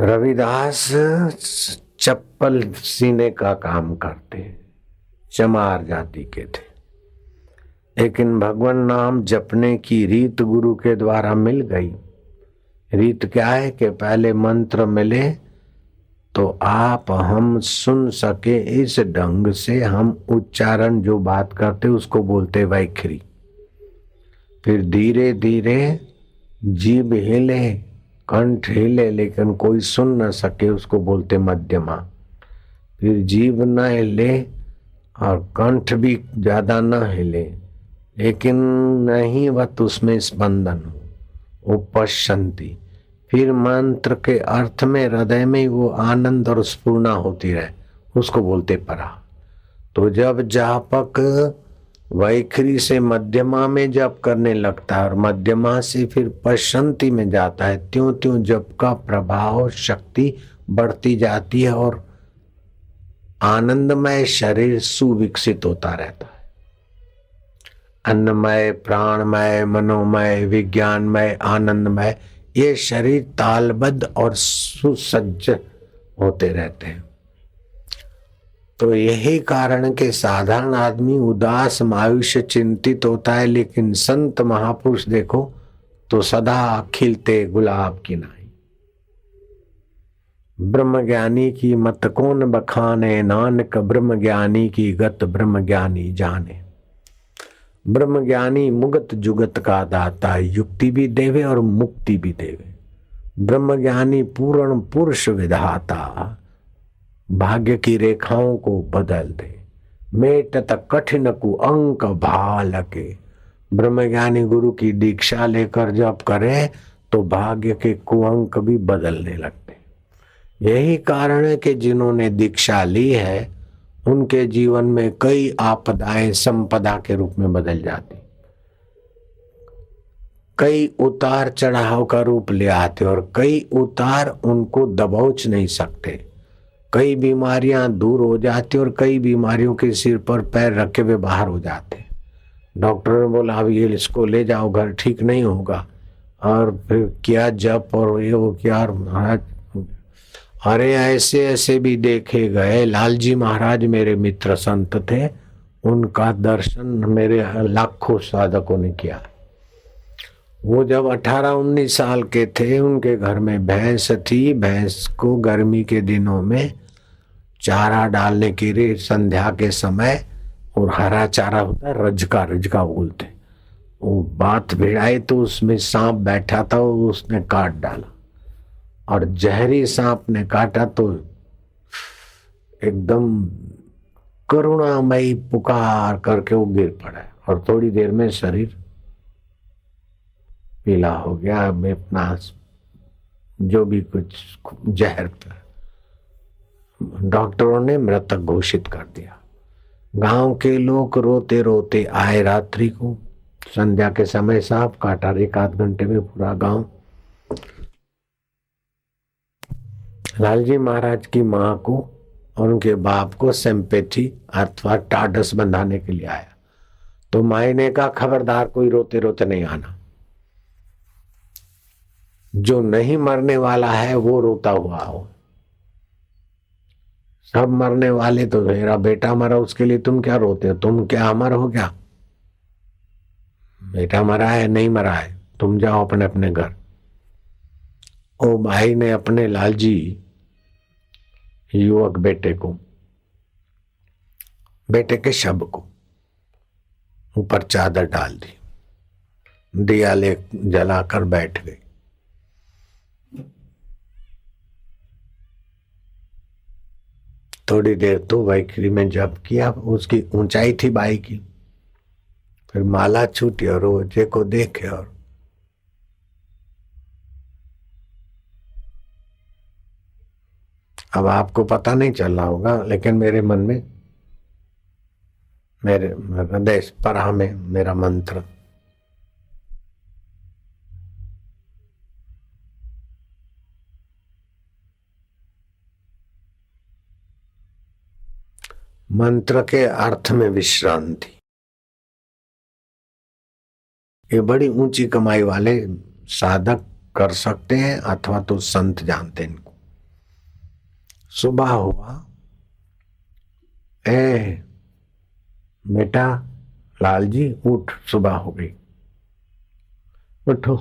रविदास 0.00 0.88
चप्पल 2.00 2.72
सीने 2.72 3.30
का 3.30 3.54
काम 3.54 3.96
करते, 3.96 4.56
चमार 5.32 5.84
जाति 5.84 6.24
के 6.24 6.44
थे। 6.44 6.66
लेकिन 7.98 8.38
भगवान 8.40 8.76
नाम 8.76 9.22
जपने 9.24 9.76
की 9.78 10.06
रीत 10.06 10.42
गुरु 10.42 10.74
के 10.74 10.96
द्वारा 10.96 11.34
मिल 11.34 11.60
गई। 11.60 11.94
रीत 12.94 13.26
क्या 13.26 13.46
है 13.46 13.70
कि 13.70 13.90
पहले 13.90 14.32
मंत्र 14.32 14.86
मिले 14.86 15.45
तो 16.36 16.46
आप 16.62 17.10
हम 17.10 17.58
सुन 17.60 18.08
सके 18.12 18.56
इस 18.82 18.98
ढंग 19.08 19.52
से 19.54 19.80
हम 19.82 20.10
उच्चारण 20.28 21.00
जो 21.02 21.18
बात 21.20 21.52
करते 21.52 21.88
उसको 21.88 22.22
बोलते 22.22 22.64
वैखरी। 22.64 23.20
फिर 24.64 24.82
धीरे 24.84 25.32
धीरे 25.34 25.78
जीव 26.62 27.14
हिले, 27.14 27.72
कंठ 28.28 28.68
हिले, 28.70 29.10
लेकिन 29.10 29.54
कोई 29.54 29.80
सुन 29.80 30.22
न 30.22 30.30
सके 30.32 30.68
उसको 30.68 30.98
बोलते 31.00 31.38
मध्यमा। 31.38 31.96
फिर 33.00 33.22
जीभ 33.24 33.62
न 33.62 33.86
हिले 33.86 34.40
और 35.16 35.38
कंठ 35.56 35.92
भी 35.94 36.18
ज़्यादा 36.38 36.80
न 36.80 37.02
हिले, 37.12 37.44
लेकिन 38.18 38.56
नहीं 39.08 39.48
वत 39.50 39.80
उसमें 39.80 40.18
स्पंदन, 40.20 40.80
उपशांति। 41.66 42.76
फिर 43.30 43.52
मंत्र 43.52 44.14
के 44.14 44.38
अर्थ 44.38 44.84
में, 44.84 45.08
हृदय 45.08 45.44
में 45.44 45.68
वो 45.68 45.88
आनंद 45.88 46.48
और 46.48 46.64
स्पूर्णा 46.64 47.10
होती 47.10 47.52
रहे। 47.52 47.68
उसको 48.16 48.40
बोलते 48.40 48.76
परा। 48.76 49.22
तो 49.96 50.10
जब 50.10 50.42
जापक 50.42 51.20
वैखरी 52.12 52.78
से 52.78 53.00
मध्यमा 53.00 53.68
में 53.68 53.92
जप 53.92 54.20
करने 54.24 54.54
लगता 54.54 54.96
है 54.96 55.04
और 55.04 55.14
मध्यमा 55.14 55.80
से 55.80 56.06
फिर 56.06 56.40
पशंति 56.44 57.10
में 57.10 57.30
जाता 57.30 57.64
है 57.64 57.90
त्यों 57.90 58.14
त्यों 58.14 58.42
जप 58.42 58.68
का 58.80 58.92
प्रभाव 58.92 59.70
शक्ति 59.70 60.34
बढ़ती 60.70 61.16
जाती 61.16 61.62
है 61.62 61.72
और 61.72 62.06
आनंदमय 63.42 64.24
शरीर 64.24 64.80
सुविकसित 64.80 65.64
होता 65.64 65.90
रहता 65.90 66.26
है। 66.26 66.52
अन्नमय, 68.04 68.72
प्राणमय, 68.72 69.64
मनोमय, 69.64 70.46
विज्ञानमय, 70.46 71.38
आनंदमय 71.42 72.16
ये 72.56 72.74
शरीर 72.76 73.22
तालबद्ध 73.38 74.04
और 74.16 74.34
सुसज्ज 74.34 75.50
होते 76.20 76.48
रहते 76.48 76.86
हैं। 76.86 77.04
तो 78.80 78.94
यही 78.94 79.38
कारण 79.38 79.92
के 79.94 80.10
साधारण 80.12 80.74
आदमी 80.74 81.18
उदास 81.18 81.82
मायुष्य 81.82 82.42
चिंतित 82.42 83.04
होता 83.04 83.34
है, 83.34 83.46
लेकिन 83.46 83.92
संत 83.92 84.40
महापुरुष 84.40 85.08
देखो 85.08 85.52
तो 86.10 86.22
सदा 86.22 86.88
खिलते 86.94 87.44
गुलाब 87.46 88.02
की 88.06 88.16
नाई। 88.16 88.48
ब्रह्म 90.58 91.06
ज्ञानी 91.06 91.50
की 91.52 91.74
मत 91.74 92.06
कौन 92.06 92.44
बखाने, 92.44 93.22
नानक 93.22 93.78
ब्रह्म 93.78 94.20
ज्ञानी 94.20 94.68
की 94.68 94.92
गत 94.92 95.24
ब्रह्म 95.24 95.64
ज्ञानी 95.66 96.12
जाने। 96.12 96.65
ब्रह्म 97.88 98.24
ज्ञानी 98.24 98.70
मुगत 98.70 99.14
जुगत 99.14 99.58
का 99.58 99.84
दाता, 99.84 100.36
युक्ति 100.36 100.90
भी 100.90 101.08
देवे 101.08 101.42
और 101.42 101.60
मुक्ति 101.60 102.16
भी 102.16 102.32
देवे। 102.32 102.74
ब्रह्म 103.38 103.76
ज्ञानी 103.76 104.22
पूर्ण 104.22 104.80
पुरुष 104.80 105.28
विधाता, 105.28 106.38
भाग्य 107.30 107.76
की 107.76 107.96
रेखाओं 107.96 108.56
को 108.56 108.82
बदल 108.82 109.32
दे। 109.32 109.60
मेट 110.14 110.56
तक 110.56 110.86
कठिन 110.90 111.30
कु 111.30 111.52
अंक 111.52 112.04
भाल 112.04 112.82
के। 112.82 113.16
ब्रह्म 113.74 114.08
ज्ञानी 114.08 114.42
गुरु 114.42 114.70
की 114.70 114.92
दीक्षा 114.92 115.46
लेकर 115.46 115.90
जब 115.90 116.22
करे 116.22 116.70
तो 117.12 117.22
भाग्य 117.22 117.74
के 117.74 117.94
कुअंक 117.94 118.58
भी 118.58 118.76
बदलने 118.78 119.36
लगते। 119.36 119.76
यही 120.62 120.96
कारण 120.96 121.44
है 121.44 121.56
कि 121.56 121.74
जिन्होंने 121.74 122.30
दीक्षा 122.30 122.84
ली 122.84 123.10
है 123.10 123.55
उनके 124.06 124.46
जीवन 124.46 124.84
में 124.84 125.12
कई 125.22 125.56
आपदाएँ 125.60 126.32
संपदा 126.32 126.96
के 127.06 127.14
रूप 127.14 127.38
में 127.38 127.52
बदल 127.52 127.82
जाती। 127.82 128.16
कई 130.58 130.86
उतार 131.00 131.48
चढ़ाव 131.48 132.04
का 132.04 132.20
रूप 132.20 132.50
ले 132.50 132.66
आते 132.66 133.04
और 133.04 133.32
कई 133.36 133.66
उतार 133.72 134.28
उनको 134.44 134.86
दबोच 134.86 135.46
नहीं 135.46 135.66
सकते। 135.66 136.20
कई 136.92 137.16
बीमारियाँ 137.16 137.92
दूर 137.92 138.20
हो 138.20 138.38
जाती 138.38 138.78
और 138.78 138.94
कई 138.98 139.18
बीमारियों 139.18 139.74
के 139.74 139.92
सिर 139.92 140.18
पर 140.18 140.40
पैर 140.40 140.72
रखे 140.72 141.02
हुए 141.02 141.16
बाहर 141.16 141.48
हो 141.48 141.58
जाते। 141.60 142.04
डॉक्टर 142.78 143.12
ने 143.12 143.26
बोला, 143.26 143.54
अब 143.54 143.68
ये 143.68 143.88
इसको 143.88 144.24
ले 144.24 144.44
जाओ, 144.44 144.70
घर 144.70 144.92
ठीक 144.92 145.22
नहीं 145.22 145.42
होगा। 145.44 145.86
और 146.44 146.76
फिर 146.88 147.12
क्या 147.24 147.50
जप 147.50 147.88
और 147.94 148.22
ये 148.22 148.32
वो 148.32 148.52
क्या 148.62 148.86
महाराज 148.86 149.40
अरे, 150.64 150.94
ऐसे 150.94 151.46
ऐसे 151.46 151.78
भी 151.78 151.96
देखे 151.96 152.48
गए। 152.48 152.84
लालजी 152.84 153.34
महाराज 153.34 153.84
मेरे 153.84 154.14
मित्र 154.14 154.56
संत 154.56 154.96
थे। 154.96 155.28
उनका 155.84 156.32
दर्शन 156.32 156.86
मेरे 156.86 157.46
लाखों 157.56 158.18
साधकों 158.18 158.78
ने 158.78 158.92
किया। 158.92 159.22
वो 160.64 160.84
जब 160.84 161.06
18-19 161.06 161.96
साल 161.96 162.22
के 162.22 162.46
थे, 162.46 162.78
उनके 162.78 163.16
घर 163.16 163.38
में 163.38 163.66
भैंस 163.66 164.12
थी। 164.12 164.54
भैंस 164.54 165.06
को 165.06 165.36
गर्मी 165.36 165.84
के 165.84 166.00
दिनों 166.00 166.42
में 166.42 166.72
चारा 167.62 168.06
डालने 168.06 168.52
के 168.52 168.72
लिए 168.72 168.94
संध्या 168.94 169.50
के 169.50 169.70
समय 169.70 170.26
और 170.78 170.90
हरा 170.94 171.26
चारा 171.26 171.60
होता 171.60 171.88
है 171.88 172.06
रजका 172.06 172.44
रजका 172.44 172.84
बोलते। 172.84 173.26
वो 174.02 174.22
बात 174.22 174.74
भिड़ाई 174.74 175.18
तो 175.18 175.38
उसमें 175.38 175.76
सांप 175.76 176.14
बैठा 176.14 176.68
था 176.72 176.80
उसने 176.80 177.40
काट 177.40 177.76
डाला। 177.76 178.15
और 179.08 179.24
जहरी 179.24 179.86
सांप 179.86 180.30
ने 180.30 180.44
काटा 180.44 180.84
तो 180.84 181.12
एकदम 182.82 183.44
करुणामयी 184.48 185.34
पुकार 185.50 186.18
करके 186.18 186.54
वो 186.54 186.64
गिर 186.66 186.88
पड़ा 187.04 187.22
और 187.48 187.64
थोड़ी 187.68 187.90
देर 187.90 188.10
में 188.10 188.28
शरीर 188.30 188.76
पीला 190.84 191.12
हो 191.12 191.34
गया। 191.36 191.72
मैं 191.72 191.92
अपना 191.92 192.38
जो 193.60 193.84
भी 193.84 194.00
कुछ 194.00 194.34
जहर 194.88 195.28
पर 195.28 195.54
डॉक्टरों 197.22 197.80
ने 197.80 197.98
मृतक 197.98 198.36
घोषित 198.36 198.86
कर 198.86 199.04
दिया। 199.16 199.36
गाँव 200.16 200.54
के 200.54 200.76
लोग 200.78 201.18
रोते 201.18 201.62
रोते 201.62 202.04
आए 202.04 202.42
रात्रि 202.42 202.88
को। 202.88 203.16
संध्या 203.74 204.10
के 204.10 204.24
समय 204.24 204.60
सांप 204.60 204.96
काटा। 205.02 205.30
एक 205.38 205.58
आध 205.58 205.74
घंटे 205.74 206.04
में 206.04 206.20
पूरा 206.20 206.52
गाँव 206.54 206.82
लालजी 210.40 210.78
महाराज 210.78 211.26
की 211.26 211.42
माँ 211.42 211.78
को 211.78 212.10
और 212.58 212.68
उनके 212.68 212.94
बाप 212.94 213.34
को 213.34 213.52
सेम्पेथी 213.52 214.32
अथवा 214.54 214.96
टाडस 214.96 215.54
बंधाने 215.54 215.98
के 215.98 216.12
लिए 216.12 216.26
आया। 216.26 216.56
तो 217.32 217.42
माई 217.42 217.72
ने 217.72 217.90
कहा 217.90 218.08
खबरदार 218.08 218.68
कोई 218.68 218.88
रोते 218.88 219.18
रोते 219.18 219.44
नहीं 219.44 219.64
आना। 219.64 219.98
जो 222.56 222.80
नहीं 222.80 223.18
मरने 223.18 223.56
वाला 223.56 223.92
है, 223.92 224.14
वो 224.14 224.40
रोता 224.40 224.70
हुआ 224.70 224.98
हो। 224.98 225.28
सब 227.54 227.68
मरने 227.68 228.10
वाले 228.10 228.46
तो 228.46 228.60
मेरा 228.60 228.96
बेटा 228.96 229.34
मरा, 229.34 229.56
उसके 229.56 229.84
लिए 229.84 229.98
तुम 229.98 230.20
क्या 230.20 230.36
रोते 230.36 230.68
हो? 230.68 230.74
तुम 230.74 231.06
क्या 231.06 231.28
अमर 231.28 231.52
हो 231.52 231.70
क्या? 231.70 231.94
बेटा 233.92 234.22
मरा 234.22 234.48
है, 234.48 234.68
नहीं 234.68 234.88
मरा 234.88 235.12
है, 235.12 235.40
तुम 235.60 235.78
जाओ 235.78 236.06
अपने 236.06 236.24
अपने 236.24 236.50
घर। 236.50 236.74
ओ 238.40 238.58
भाई 238.58 238.94
ने 238.94 239.10
अपने 239.10 239.46
लालजी 239.46 240.22
युवक 241.74 242.18
बेटे 242.18 242.52
को, 242.54 242.72
बेटे 244.88 245.16
के 245.16 245.32
शब 245.32 245.70
को 245.70 245.84
ऊपर 247.36 247.62
चादर 247.62 248.06
डाल 248.06 248.36
दी। 248.36 248.52
दिया 249.74 250.14
ले 250.14 250.36
जलाकर 250.54 251.24
बैठ 251.24 251.64
गई। 251.64 251.76
थोड़ी 257.70 257.94
देर 257.94 258.18
तो 258.18 258.42
वैखरी 258.46 258.90
में 258.90 259.08
जब 259.10 259.42
किया, 259.42 259.70
उसकी 259.70 260.22
ऊंचाई 260.34 260.72
थी 260.72 260.90
बाई 260.90 261.16
की। 261.18 261.40
फिर 262.72 262.82
माला 262.82 263.26
छूटी 263.26 263.66
और 263.66 263.80
रोज़े 263.80 264.24
को 264.24 264.44
देखे 264.44 264.88
और 264.88 265.15
अब 271.16 271.26
आपको 271.26 271.64
पता 271.64 271.94
नहीं 271.94 272.12
चल 272.12 272.36
रहा 272.36 272.46
होगा, 272.46 272.82
लेकिन 272.82 273.16
मेरे 273.16 273.42
मन 273.42 273.58
में, 273.58 273.82
मेरे 275.84 276.08
हृदय 276.08 276.80
परा 277.04 277.30
में 277.32 277.54
मेरा 277.54 277.94
मंत्र। 277.94 278.42
मंत्र 289.12 289.62
के 289.62 289.84
अर्थ 289.84 290.30
में 290.32 290.48
विश्रांति। 290.48 291.26
ये 294.32 294.40
बड़ी 294.40 294.68
ऊँची 294.68 295.06
कमाई 295.06 295.42
वाले 295.42 295.86
साधक 296.28 296.84
कर 297.16 297.32
सकते 297.32 297.76
हैं, 297.76 297.98
अथवा 297.98 298.40
तो 298.40 298.58
संत 298.58 299.02
जानते 299.02 299.44
हैं। 299.44 299.65
सुबह 301.36 301.70
हुआ। 301.70 302.26
ए, 304.08 304.62
बेटा, 305.86 306.46
लालजी, 307.02 307.56
उठ, 307.66 307.92
सुबह 308.10 308.36
हो 308.36 308.52
गई। 308.52 308.74
उठो। 310.48 310.76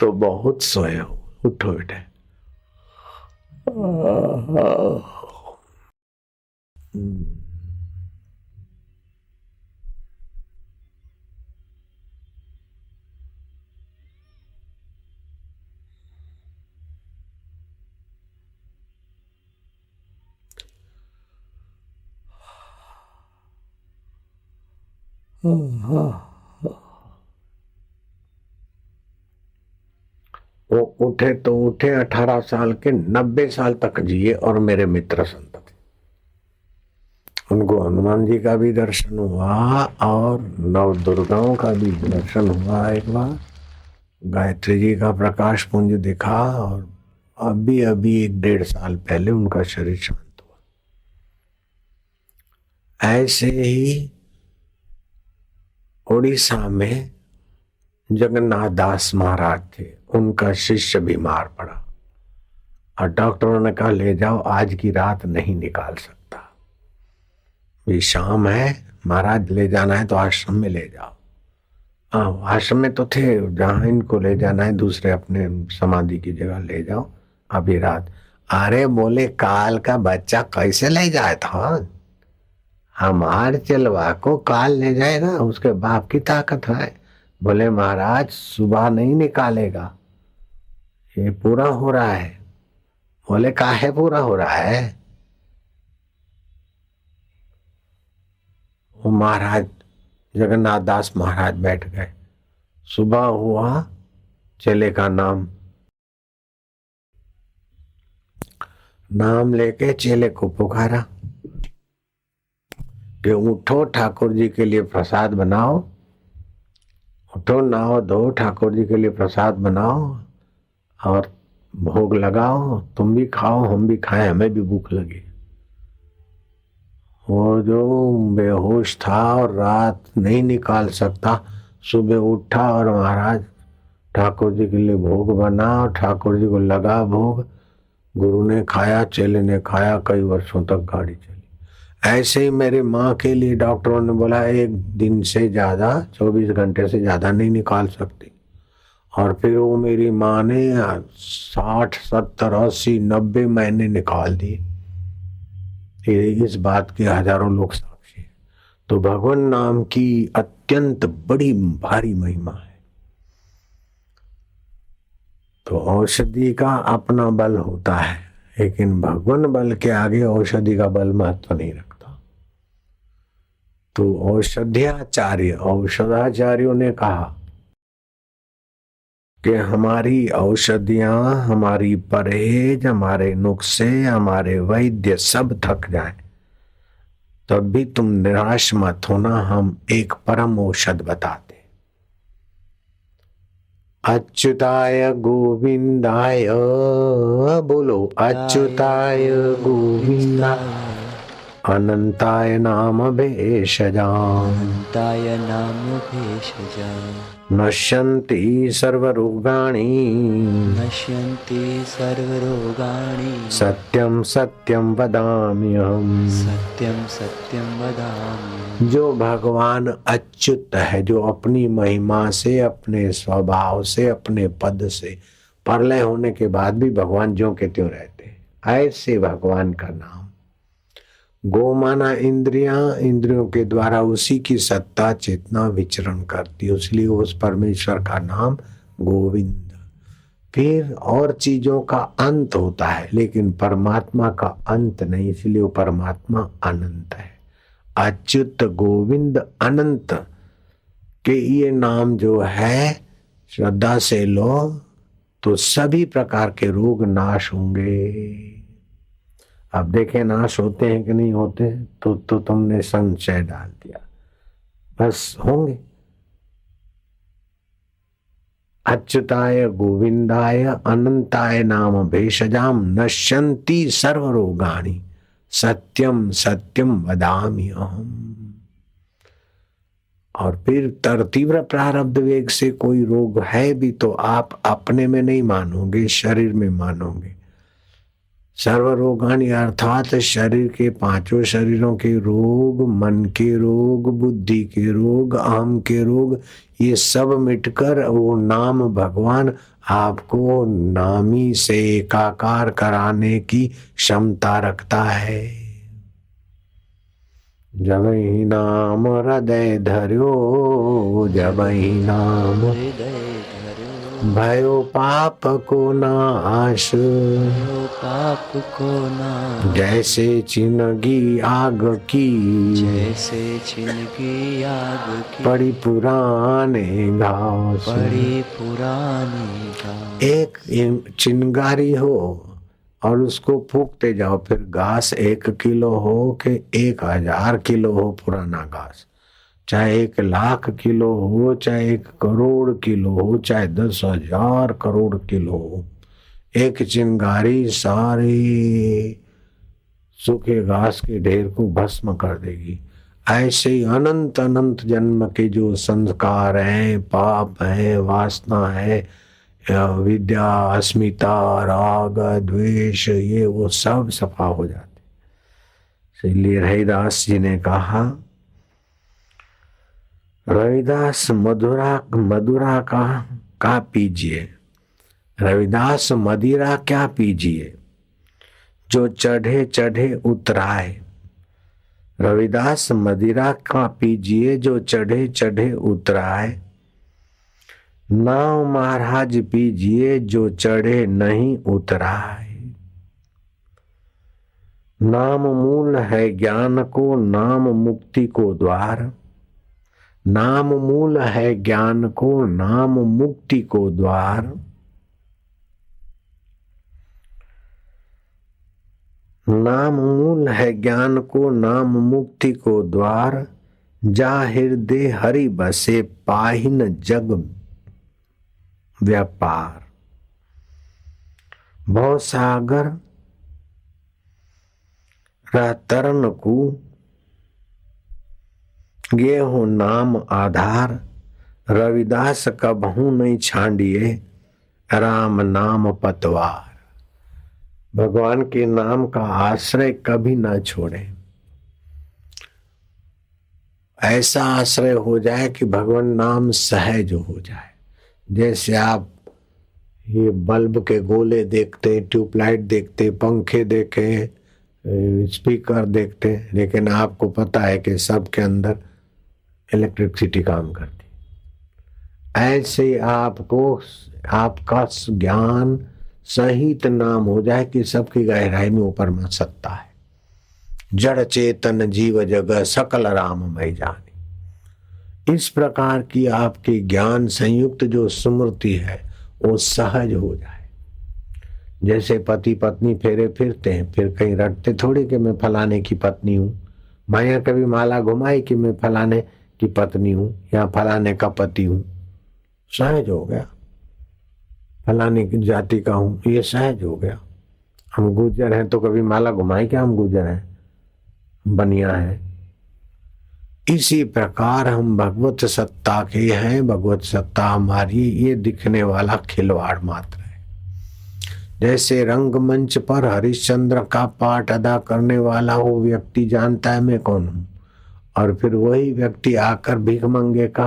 तो 0.00 0.12
बहुत 0.12 0.62
सोए 0.62 0.98
हो। 0.98 1.34
उठो 1.46 1.72
बेटे। 1.72 2.10
वो 30.70 30.80
उठे 31.00 31.32
तो 31.34 31.56
उठे, 31.66 31.88
अठारह 31.90 32.40
साल 32.40 32.72
के 32.72 32.90
नब्बे 32.92 33.48
साल 33.50 33.74
तक 33.74 34.00
जिए 34.00 34.32
और 34.32 34.58
मेरे 34.58 34.86
मित्र 34.86 35.24
संत 35.24 35.56
थे। 35.56 35.74
उनको 37.54 37.80
हनुमान 37.82 38.26
जी 38.26 38.38
का 38.38 38.56
भी 38.56 38.72
दर्शन 38.72 39.18
हुआ 39.18 39.84
और 40.02 40.40
नव 40.60 40.96
दुर्गाओं 41.04 41.54
का 41.54 41.72
भी 41.72 41.90
दर्शन 41.92 42.48
हुआ 42.48 42.88
एक 42.90 43.08
बार। 43.14 43.38
गायत्री 44.22 44.78
जी 44.80 44.94
का 44.96 45.12
प्रकाश 45.12 45.64
पुंज 45.64 45.92
दिखा 46.00 46.40
और 46.58 46.88
अभी 47.38 47.80
अभी 47.84 48.22
एक 48.24 48.40
डेढ़ 48.40 48.62
साल 48.62 48.96
पहले 48.98 49.30
उनका 49.30 49.62
शरीर 49.64 49.96
शांत 49.96 50.42
हुआ। 50.42 50.58
ऐसे 53.10 53.50
ही 53.50 54.10
उड़ीसा 56.10 56.68
में 56.68 57.10
जगन्नाथ 58.12 58.68
दास 58.68 59.14
महाराज 59.14 59.60
थे, 59.78 59.86
उनका 60.14 60.52
शिष्य 60.52 61.00
बीमार 61.00 61.50
पड़ा। 61.58 61.94
और 63.00 63.08
डॉक्टरों 63.08 63.60
ने 63.60 63.72
कहा, 63.72 63.90
ले 63.90 64.14
जाओ, 64.14 64.38
आज 64.38 64.74
की 64.74 64.90
रात 64.90 65.26
नहीं 65.26 65.56
निकाल 65.56 65.94
सकता। 65.94 66.56
भी 67.88 68.00
शाम 68.00 68.48
है, 68.48 68.86
महाराज 69.06 69.50
ले 69.50 69.68
जाना 69.68 69.94
है 69.94 70.04
तो 70.04 70.16
आश्रम 70.16 70.54
में 70.54 70.68
ले 70.68 70.90
जाओ। 70.94 71.16
हाँ 72.12 72.40
आश्रम 72.44 72.78
में 72.78 72.92
तो 72.92 73.06
थे, 73.06 73.54
जहाँ 73.54 73.86
इनको 73.86 74.20
ले 74.20 74.36
जाना 74.36 74.64
है, 74.64 74.72
दूसरे 74.72 75.10
अपने 75.10 75.66
समाधि 75.74 76.18
की 76.18 76.32
जगह 76.32 76.58
ले 76.58 76.82
जाओ, 76.82 77.10
अभी 77.50 77.78
रात। 77.78 78.12
अरे 78.50 78.86
बोले, 78.86 79.28
काल 79.28 79.78
का 79.78 79.96
बच्चा 79.96 80.42
कैसे 80.42 80.88
ले 80.88 81.10
जाए 81.10 81.34
था? 81.34 81.86
हमार 83.00 83.56
चलवा 83.56 84.12
को 84.12 84.38
काल 84.38 84.72
ले 84.72 84.94
जाएगा 84.94 85.28
उसके 85.28 85.72
बाप 85.72 86.08
की 86.10 86.20
ताकत 86.20 86.68
है। 86.68 87.00
बोले, 87.42 87.70
महाराज, 87.70 88.30
सुबह 88.30 88.90
नहीं 88.90 89.14
निकालेगा। 89.14 89.96
ये 91.18 91.30
पूरा 91.30 91.66
हो 91.66 91.90
रहा 91.90 92.12
है। 92.12 92.38
बोले, 93.28 93.52
काहे 93.52 93.92
पूरा 93.92 94.18
हो 94.18 94.34
रहा 94.34 94.54
है? 94.54 94.96
वो 98.96 99.10
महाराज, 99.10 99.68
जगन्नाथ 100.36 100.80
दास 100.80 101.12
महाराज 101.16 101.54
बैठ 101.54 101.88
गए। 101.88 102.12
सुबह 102.84 103.24
हुआ, 103.24 103.86
चेले 104.60 104.90
का 104.90 105.08
नाम। 105.08 105.48
नाम 109.12 109.54
लेके 109.54 109.92
चेले 109.92 110.28
को 110.28 110.48
पुकारा। 110.48 111.04
कि 113.24 113.32
उठो 113.32 113.84
ठाकुर 113.84 114.32
जी 114.32 114.48
के 114.48 114.64
लिए 114.64 114.82
प्रसाद 114.82 115.34
बनाओ। 115.34 115.84
उठो, 117.36 117.60
नहाओ, 117.60 118.00
धो, 118.00 118.30
ठाकुर 118.30 118.74
जी 118.74 118.84
के 118.84 118.96
लिए 118.96 119.10
प्रसाद 119.10 119.54
बनाओ 119.54 120.16
और 121.06 121.32
भोग 121.76 122.14
लगाओ। 122.14 122.80
तुम 122.80 123.14
भी 123.14 123.26
खाओ, 123.26 123.64
हम 123.64 123.88
भी 123.88 123.96
खाएँ, 123.96 124.28
हमें 124.28 124.54
भी 124.54 124.60
भूख 124.60 124.92
लगी। 124.92 125.22
वो 127.30 127.62
जो 127.62 128.12
बेहोश 128.36 128.96
था 128.96 129.34
और 129.34 129.52
रात 129.52 130.04
नहीं 130.18 130.42
निकाल 130.42 130.88
सकता, 130.88 131.40
सुबह 131.82 132.16
उठा 132.16 132.72
और 132.72 132.90
महाराज 132.90 133.44
ठाकुर 134.14 134.52
जी 134.52 134.66
के 134.66 134.76
लिए 134.76 134.96
भोग 134.96 135.38
बना 135.38 135.86
ठाकुर 135.86 136.38
जी 136.38 136.46
को 136.46 136.58
लगा 136.58 137.04
भोग। 137.04 137.46
गुरु 138.16 138.48
ने 138.48 138.64
खाया, 138.64 139.04
चेले 139.04 139.42
ने 139.42 139.60
खाया, 139.60 140.02
कई 140.06 140.22
वर्षों 140.22 140.64
तक 140.64 140.76
गाड़ी 140.76 141.14
चली। 141.14 141.39
ऐसे 142.02 142.42
ही 142.42 142.50
मेरे 142.50 142.82
माँ 142.82 143.14
के 143.14 143.32
लिए 143.34 143.54
डॉक्टरों 143.56 144.00
ने 144.00 144.12
बोला, 144.12 144.44
एक 144.44 144.70
दिन 144.98 145.22
से 145.22 145.48
ज़्यादा, 145.48 146.00
चौबीस 146.14 146.50
घंटे 146.50 146.86
से 146.88 147.00
ज़्यादा 147.00 147.30
नहीं 147.32 147.50
निकाल 147.50 147.86
सकती। 147.88 148.30
और 149.12 149.32
फिर 149.32 149.56
वो 149.56 149.76
मेरी 149.76 150.10
माँ 150.12 150.42
ने 150.42 150.60
साठ, 151.16 151.94
सत्तर, 151.96 152.52
अस्सी, 152.54 152.98
नब्बे 153.00 153.46
महीने 153.48 153.88
निकाल 153.88 154.36
दिए। 154.36 154.66
इस 156.44 156.54
बात 156.58 156.90
के 156.96 157.04
हज़ारों 157.04 157.52
लोग 157.56 157.72
साक्षी 157.72 158.24
तो 158.88 158.98
भगवान 159.00 159.38
नाम 159.40 159.82
की 159.84 160.30
अत्यंत 160.36 161.04
बड़ी, 161.28 161.52
भारी 161.52 162.14
महिमा 162.14 162.52
है। 162.52 162.78
तो 165.66 165.78
औषधि 165.78 166.52
का 166.54 166.74
अपना 166.88 167.28
बल 167.32 167.56
होता 167.58 167.96
है, 167.96 168.18
लेकिन 168.56 169.00
भगवान 169.00 169.46
बल 169.52 169.74
के 169.74 169.90
आगे 169.92 170.22
औषधि 170.24 170.76
का 170.76 170.86
बल 170.88 171.12
महत्व 171.12 171.54
नहीं 171.54 171.72
रखता। 171.72 171.89
तो 173.96 174.14
औषध्याचार्य 174.32 175.52
औषधाचार्यों 175.70 176.74
ने 176.74 176.90
कहा 176.92 177.36
कि 179.44 179.54
हमारी 179.70 180.26
औषधियाँ 180.28 181.34
हमारी 181.44 181.94
परहेज 182.12 182.86
हमारे 182.86 183.34
नुस्खे 183.34 184.02
हमारे 184.04 184.58
वैद्य 184.60 185.16
सब 185.16 185.60
थक 185.64 185.90
जाए। 185.90 186.16
तब 187.48 187.70
भी 187.72 187.84
तुम 187.96 188.06
निराश 188.24 188.74
मत 188.74 189.08
होना 189.08 189.36
हम 189.42 189.76
एक 189.92 190.12
परम 190.26 190.58
औषध 190.66 191.02
बताते 191.02 191.58
अच्युताय 194.04 195.12
गोविंदाय 195.12 196.46
बोलो 197.70 198.04
अच्युताय 198.18 199.28
गोविंदाय 199.64 200.99
अनंताय 201.68 202.58
नाम 202.58 203.10
भेषजाय 203.10 205.38
नाम 205.38 205.98
भेषजा 205.98 207.14
नश्यन्ति 207.52 208.68
सर्वरोगाणि। 208.70 210.02
नश्यन्ति 210.80 211.84
सर्वरोगाणि। 211.86 213.50
सत्यम 213.50 214.22
सत्यम 214.22 214.94
वदाम्यहम। 214.94 216.28
सत्यम 216.28 217.06
सत्यम 217.06 217.62
वदामि 217.62 218.88
जो 218.88 219.12
भगवान 219.12 219.94
अच्युत 220.06 220.70
है 220.74 221.02
जो 221.02 221.22
अपनी 221.22 221.68
महिमा 221.68 222.30
से 222.30 222.60
अपने 222.60 223.12
स्वभाव 223.12 223.82
से 223.82 224.08
अपने 224.08 224.48
पद 224.48 224.88
से 224.88 225.18
परलय 225.66 226.00
होने 226.00 226.30
के 226.30 226.46
बाद 226.46 226.74
भी 226.74 226.90
भगवान 226.90 227.34
जो 227.34 227.54
के 227.54 227.66
त्यों 227.66 227.90
रहते 227.90 228.36
ऐसे 228.66 229.18
भगवान 229.18 229.72
का 229.72 229.88
नाम 229.88 230.29
गो 231.46 231.74
माना 231.74 232.12
इंद्रिया 232.12 232.94
इंद्रियों 232.94 233.46
के 233.46 233.64
द्वारा 233.64 234.02
उसी 234.02 234.38
की 234.38 234.58
सत्ता 234.58 235.12
चेतना 235.12 235.68
विचरण 235.68 236.22
करती 236.22 236.66
है। 236.66 236.74
इसलिए 236.76 237.06
उस 237.06 237.38
परमेश्वर 237.38 237.98
का 237.98 238.18
नाम 238.18 238.56
गोविंद। 239.00 239.70
फिर 240.54 240.92
और 240.92 241.32
चीज़ों 241.32 241.80
का 241.80 241.98
अंत 241.98 242.54
होता 242.54 242.86
है, 242.86 243.08
लेकिन 243.12 243.52
परमात्मा 243.52 244.30
का 244.30 244.46
अंत 244.46 245.02
नहीं, 245.02 245.30
इसलिए 245.30 245.62
वो 245.62 245.68
परमात्मा 245.68 246.50
अनंत 246.62 247.14
है। 247.14 247.30
अच्युत 247.96 248.62
गोविंद 248.62 249.38
अनंत 249.62 250.12
के 251.24 251.32
ये 251.32 251.70
नाम 251.70 252.16
जो 252.16 252.40
है, 252.40 253.00
श्रद्धा 253.48 253.98
से 253.98 254.24
लो 254.24 254.80
तो 255.42 255.56
सभी 255.56 256.04
प्रकार 256.04 256.50
के 256.50 256.66
रोग 256.66 257.04
नाश 257.04 257.52
होंगे। 257.54 258.59
अब 259.72 259.90
देखे, 259.92 260.24
नाश 260.24 260.60
होते 260.60 260.86
हैं 260.86 261.04
कि 261.04 261.12
नहीं 261.12 261.32
होते 261.32 261.70
तो 262.02 262.14
तो 262.14 262.38
तुमने 262.38 262.80
संशय 262.82 263.42
डाल 263.42 263.68
दिया। 263.68 264.08
बस 264.98 265.36
होंगे। 265.44 265.78
अच्युताय 268.86 269.68
गोविंदाय 269.68 270.64
अनंताय 270.64 271.62
नाम 271.62 272.08
भेषजाम 272.08 273.00
नश्यंती 273.00 273.90
सर्वरोगाणी 273.90 275.02
सत्यम 275.50 276.30
सत्यम 276.30 277.02
वदामी 277.02 277.68
अहम। 277.70 278.26
और 280.36 280.62
फिर 280.66 280.90
तर 281.04 281.22
तीव्र 281.22 281.62
प्रारब्ध 281.62 282.18
वेग 282.18 282.48
से 282.48 282.70
कोई 282.70 283.04
रोग 283.04 283.40
है 283.40 283.74
भी 283.74 283.92
तो 283.92 284.10
आप 284.10 284.60
अपने 284.64 285.06
में 285.06 285.22
नहीं 285.22 285.42
मानोगे, 285.42 286.08
शरीर 286.08 286.52
में 286.52 286.68
मानोगे। 286.68 287.39
सर्वरोगानी 288.64 289.50
अर्थात 289.50 290.14
शरीर 290.14 290.68
के 290.68 290.90
पाँचों 290.90 291.42
शरीरों 291.42 291.96
के 291.96 292.18
रोग, 292.18 292.88
मन 292.88 293.24
के 293.24 293.56
रोग, 293.56 294.18
बुद्धि 294.18 294.64
के 294.64 294.92
रोग, 294.92 295.36
आम 295.36 295.80
के 295.80 296.04
रोग, 296.04 296.40
ये 296.80 296.96
सब 296.96 297.38
मिटकर 297.38 298.08
वो 298.08 298.36
नाम 298.36 298.94
भगवान 298.94 299.52
आपको 299.90 300.64
नामी 300.92 301.54
से 301.54 301.96
एकाकार 301.96 302.70
कराने 302.70 303.40
की 303.40 303.70
क्षमता 303.96 304.58
रखता 304.58 305.02
है। 305.02 305.50
जब 307.76 308.06
ही 308.06 308.44
नाम 308.44 309.08
हृदय 309.08 309.78
धर्यो, 309.78 311.28
जब 311.28 311.60
ही 311.60 311.92
नाम 311.92 312.60
हृदय 312.60 313.49
भयो 314.24 314.80
पाप 314.94 315.46
को 315.68 315.92
नाश। 315.92 316.90
पाप 316.94 318.52
को 318.76 318.90
ना 319.08 319.72
जैसे 319.74 320.40
चिनगी 320.42 321.38
आग 321.40 321.84
की। 322.10 322.28
जैसे 322.74 323.58
छिनकी 323.66 324.62
आग 324.62 325.22
की 325.30 325.44
पड़ी 325.44 325.70
पुराने 325.84 326.84
घास। 327.18 327.88
बड़ी 327.88 328.42
पुरानी 328.52 329.72
घास 329.72 330.22
एक 330.22 330.58
चिनगारी 331.18 331.92
हो 331.92 332.16
और 333.02 333.20
उसको 333.20 333.66
फूकते 333.70 334.12
जाओ, 334.14 334.38
फिर 334.38 334.58
घास 334.70 335.12
एक 335.14 335.48
किलो 335.62 335.94
हो 335.96 336.38
के 336.42 336.60
एक 336.78 337.04
हज़ार 337.04 337.56
किलो 337.56 337.92
हो 337.92 338.10
पुराना 338.24 338.64
घास। 338.64 339.06
चाहे 339.70 340.02
एक 340.02 340.20
लाख 340.20 340.68
किलो 340.78 341.12
हो, 341.14 341.54
चाहे 341.54 341.88
एक 341.92 342.06
करोड़ 342.22 342.70
किलो 342.84 343.10
हो, 343.10 343.36
चाहे 343.38 343.66
दस 343.68 344.00
हज़ार 344.04 344.72
करोड़ 344.82 345.16
किलो 345.30 345.50
हो, 345.52 345.84
एक 346.56 346.82
चिंगारी 346.82 347.66
सारी 347.70 349.16
सूखे 350.18 350.60
घास 350.64 351.00
के 351.00 351.18
ढेर 351.20 351.48
को 351.48 351.68
भस्म 351.72 352.14
कर 352.14 352.38
देगी। 352.38 352.78
ऐसे 353.26 353.70
ही 353.70 353.82
अनंत 353.84 354.40
अनंत 354.40 354.84
जन्म 354.86 355.26
के 355.28 355.48
जो 355.48 355.74
संस्कार 355.76 356.56
हैं, 356.56 357.00
पाप 357.02 357.62
है, 357.62 357.98
वासना 358.00 358.66
है 358.68 358.98
विद्या, 359.64 360.48
अस्मिता, 360.76 361.64
राग, 361.64 362.18
द्वेष, 362.42 363.08
ये 363.08 363.46
वो 363.46 363.68
सब 363.68 364.08
सफ़ा 364.10 364.46
हो 364.46 364.66
जाते 364.66 366.28
इसलिए 366.28 366.60
रविदास 366.60 367.24
जी 367.26 367.38
ने 367.38 367.56
कहा 367.60 368.02
रविदास 370.48 371.30
मधुरा 371.30 372.02
मधुरा 372.14 372.80
का 372.80 373.26
का 373.60 373.78
पीजिए? 373.78 374.48
रविदास 375.40 376.12
मदिरा 376.12 376.76
क्या 376.76 377.06
पीजिए? 377.06 377.78
जो 378.90 379.08
चढ़े 379.08 379.64
चढ़े 379.64 380.14
उतराए। 380.14 381.00
रविदास 382.20 382.92
मदिरा 382.92 383.52
का 383.52 383.86
पीजिए, 383.86 384.56
जो 384.56 384.78
चढ़े 384.78 385.28
चढ़े 385.28 385.72
उतराए। 385.72 386.60
नाव 388.10 388.64
महाराज 388.64 389.44
पीजिए, 389.44 390.18
जो 390.18 390.50
चढ़े 390.50 391.06
नहीं 391.06 391.58
उतराए। 391.58 392.70
नाम 395.02 395.40
मूल 395.40 395.96
है 395.96 396.32
ज्ञान 396.32 396.84
को, 396.84 397.16
नाम 397.16 397.62
मुक्ति 397.62 398.26
को 398.26 398.54
द्वार। 398.54 399.12
नाम 400.26 400.66
मूल 400.66 401.18
है 401.20 401.54
ज्ञान 401.54 402.08
को 402.08 402.44
नाम 402.46 402.90
मुक्ति 402.90 403.62
को 403.62 403.90
द्वार 403.90 404.52
नाम 409.48 409.94
मूल 409.94 410.48
है 410.48 410.72
ज्ञान 410.72 411.18
को 411.18 411.50
नाम 411.50 411.86
मुक्ति 411.86 412.52
को 412.52 412.82
द्वार 412.82 413.46
जा 414.04 414.40
हृदय 414.40 415.08
हरि 415.08 415.48
बसे 415.48 416.02
पाहिन 416.02 416.94
जग 416.94 417.48
व्यापार। 419.02 419.84
भव 421.92 422.18
सागर 422.18 422.88
तरन 425.56 426.30
को 426.30 426.82
ये 429.14 429.38
हो 429.38 429.64
नाम 429.64 430.16
आधार। 430.30 431.00
रविदास 431.70 432.48
कबहू 432.60 433.10
नहीं 433.10 433.36
छांडिए, 433.38 434.12
राम 434.90 435.40
नाम 435.40 435.92
पतवार। 435.92 436.68
भगवान 437.96 438.42
के 438.42 438.66
नाम 438.66 439.06
का 439.06 439.20
आश्रय 439.20 439.92
कभी 440.06 440.34
ना 440.36 440.58
छोड़े। 440.58 441.06
ऐसा 444.02 444.44
आश्रय 444.44 444.92
हो 444.92 445.18
जाए 445.18 445.48
कि 445.48 445.64
भगवान 445.64 446.06
नाम 446.06 446.50
सहज 446.50 447.12
हो 447.12 447.40
जाए। 447.40 447.70
जैसे 448.28 448.76
आप 448.76 449.08
ये 450.08 450.30
बल्ब 450.30 450.78
के 450.78 450.98
गोले 451.00 451.44
देखते, 451.44 452.00
ट्यूबलाइट 452.00 452.60
देखते, 452.60 453.10
पंखे 453.10 453.64
देखे, 453.64 454.30
स्पीकर 455.26 455.86
देखते, 455.86 456.48
लेकिन 456.52 456.88
आपको 456.88 457.28
पता 457.28 457.60
है 457.60 457.78
कि 457.78 457.98
सबके 457.98 458.42
अंदर 458.42 458.78
इलेक्ट्रिसिटी 459.74 460.42
काम 460.42 460.72
करती 460.72 460.96
ऐसे 462.36 462.98
आपको, 462.98 463.80
आपका 464.30 464.88
ज्ञान 465.10 465.86
सहित 466.24 466.86
नाम 466.86 467.24
हो 467.24 467.42
जाए 467.42 467.64
कि 467.64 467.84
सबकी 467.84 468.24
गहराई 468.24 468.70
में 468.70 468.82
ऊपर 468.82 469.10
में 469.10 469.26
सत्ता 469.26 469.70
है। 469.70 469.90
जड़ 470.94 471.24
चेतन 471.24 471.90
जीव 471.90 472.24
जगह 472.24 472.64
सकल 472.64 473.06
राम 473.06 473.56
मय 473.56 473.72
जानी। 473.72 474.10
इस 475.34 475.48
प्रकार 475.48 476.02
की 476.02 476.26
आपकी 476.26 476.80
ज्ञान 476.80 477.26
संयुक्त 477.26 477.84
जो 477.84 478.08
स्मृति 478.08 478.74
है, 478.74 479.10
वो 479.44 479.56
सहज 479.56 480.14
हो 480.14 480.36
जाए। 480.36 480.68
जैसे 481.84 482.18
पति 482.18 482.54
पत्नी 482.54 482.94
फेरे 482.94 483.28
फिरते 483.28 483.72
हैं, 483.72 483.92
फिर 483.92 484.08
कहीं 484.08 484.36
रटते 484.36 484.74
थोड़ी 484.74 485.06
कि 485.06 485.16
मैं 485.16 485.36
फलाने 485.36 485.80
की 485.80 485.94
पत्नी 485.94 486.34
हूँ। 486.34 486.68
माया 487.10 487.40
कभी 487.40 487.64
माला 487.64 488.00
घुमाई 488.00 488.40
कि 488.40 488.54
मैं 488.54 488.74
फलाने 488.74 489.24
की 489.60 489.66
पत्नी 489.66 490.12
हूँ 490.12 490.48
या 490.54 490.66
फलाने 490.66 491.14
का 491.14 491.28
पति 491.28 491.64
हूँ। 491.64 491.84
सहज 492.70 493.08
हो 493.08 493.24
गया। 493.24 493.46
फलाने 494.86 495.26
की 495.26 495.38
जाति 495.38 495.80
का 495.80 495.94
हूँ, 495.94 496.22
ये 496.26 496.42
सहज 496.42 496.82
हो 496.82 496.96
गया। 496.96 497.20
हम 497.96 498.14
गुजर 498.14 498.54
हैं 498.54 498.68
तो 498.68 498.80
कभी 498.80 499.02
माला 499.02 499.30
घुमाए 499.30 499.66
क्या 499.66 499.82
हम 499.82 499.96
गुजर 499.96 500.26
हैं? 500.26 500.58
बनिया 501.48 501.92
है। 501.92 502.20
इसी 503.70 504.04
प्रकार 504.04 504.68
हम 504.68 504.96
भगवत 504.96 505.44
सत्ता 505.44 506.02
के 506.04 506.18
हैं, 506.18 506.66
भगवत 506.66 507.02
सत्ता 507.02 507.46
हमारी, 507.46 508.10
ये 508.10 508.34
दिखने 508.34 508.82
वाला 508.82 509.16
खिलवाड़ 509.16 509.78
मात्र 509.78 510.20
है। 510.20 510.44
जैसे 511.60 512.04
रंगमंच 512.04 512.78
पर 512.78 513.04
हरिश्चंद्र 513.04 513.84
का 513.84 514.06
पाठ 514.06 514.52
अदा 514.52 514.78
करने 514.78 515.18
वाला 515.18 515.56
वो 515.56 515.80
व्यक्ति 515.82 516.26
जानता 516.26 516.72
है 516.72 516.80
मैं 516.80 516.98
कौन 516.98 517.28
हूँ? 517.28 517.49
और 518.20 518.34
फिर 518.34 518.54
वही 518.54 518.92
व्यक्ति 518.92 519.34
आकर 519.34 519.78
भीख 519.78 520.04
मंगे 520.04 520.46
का 520.48 520.66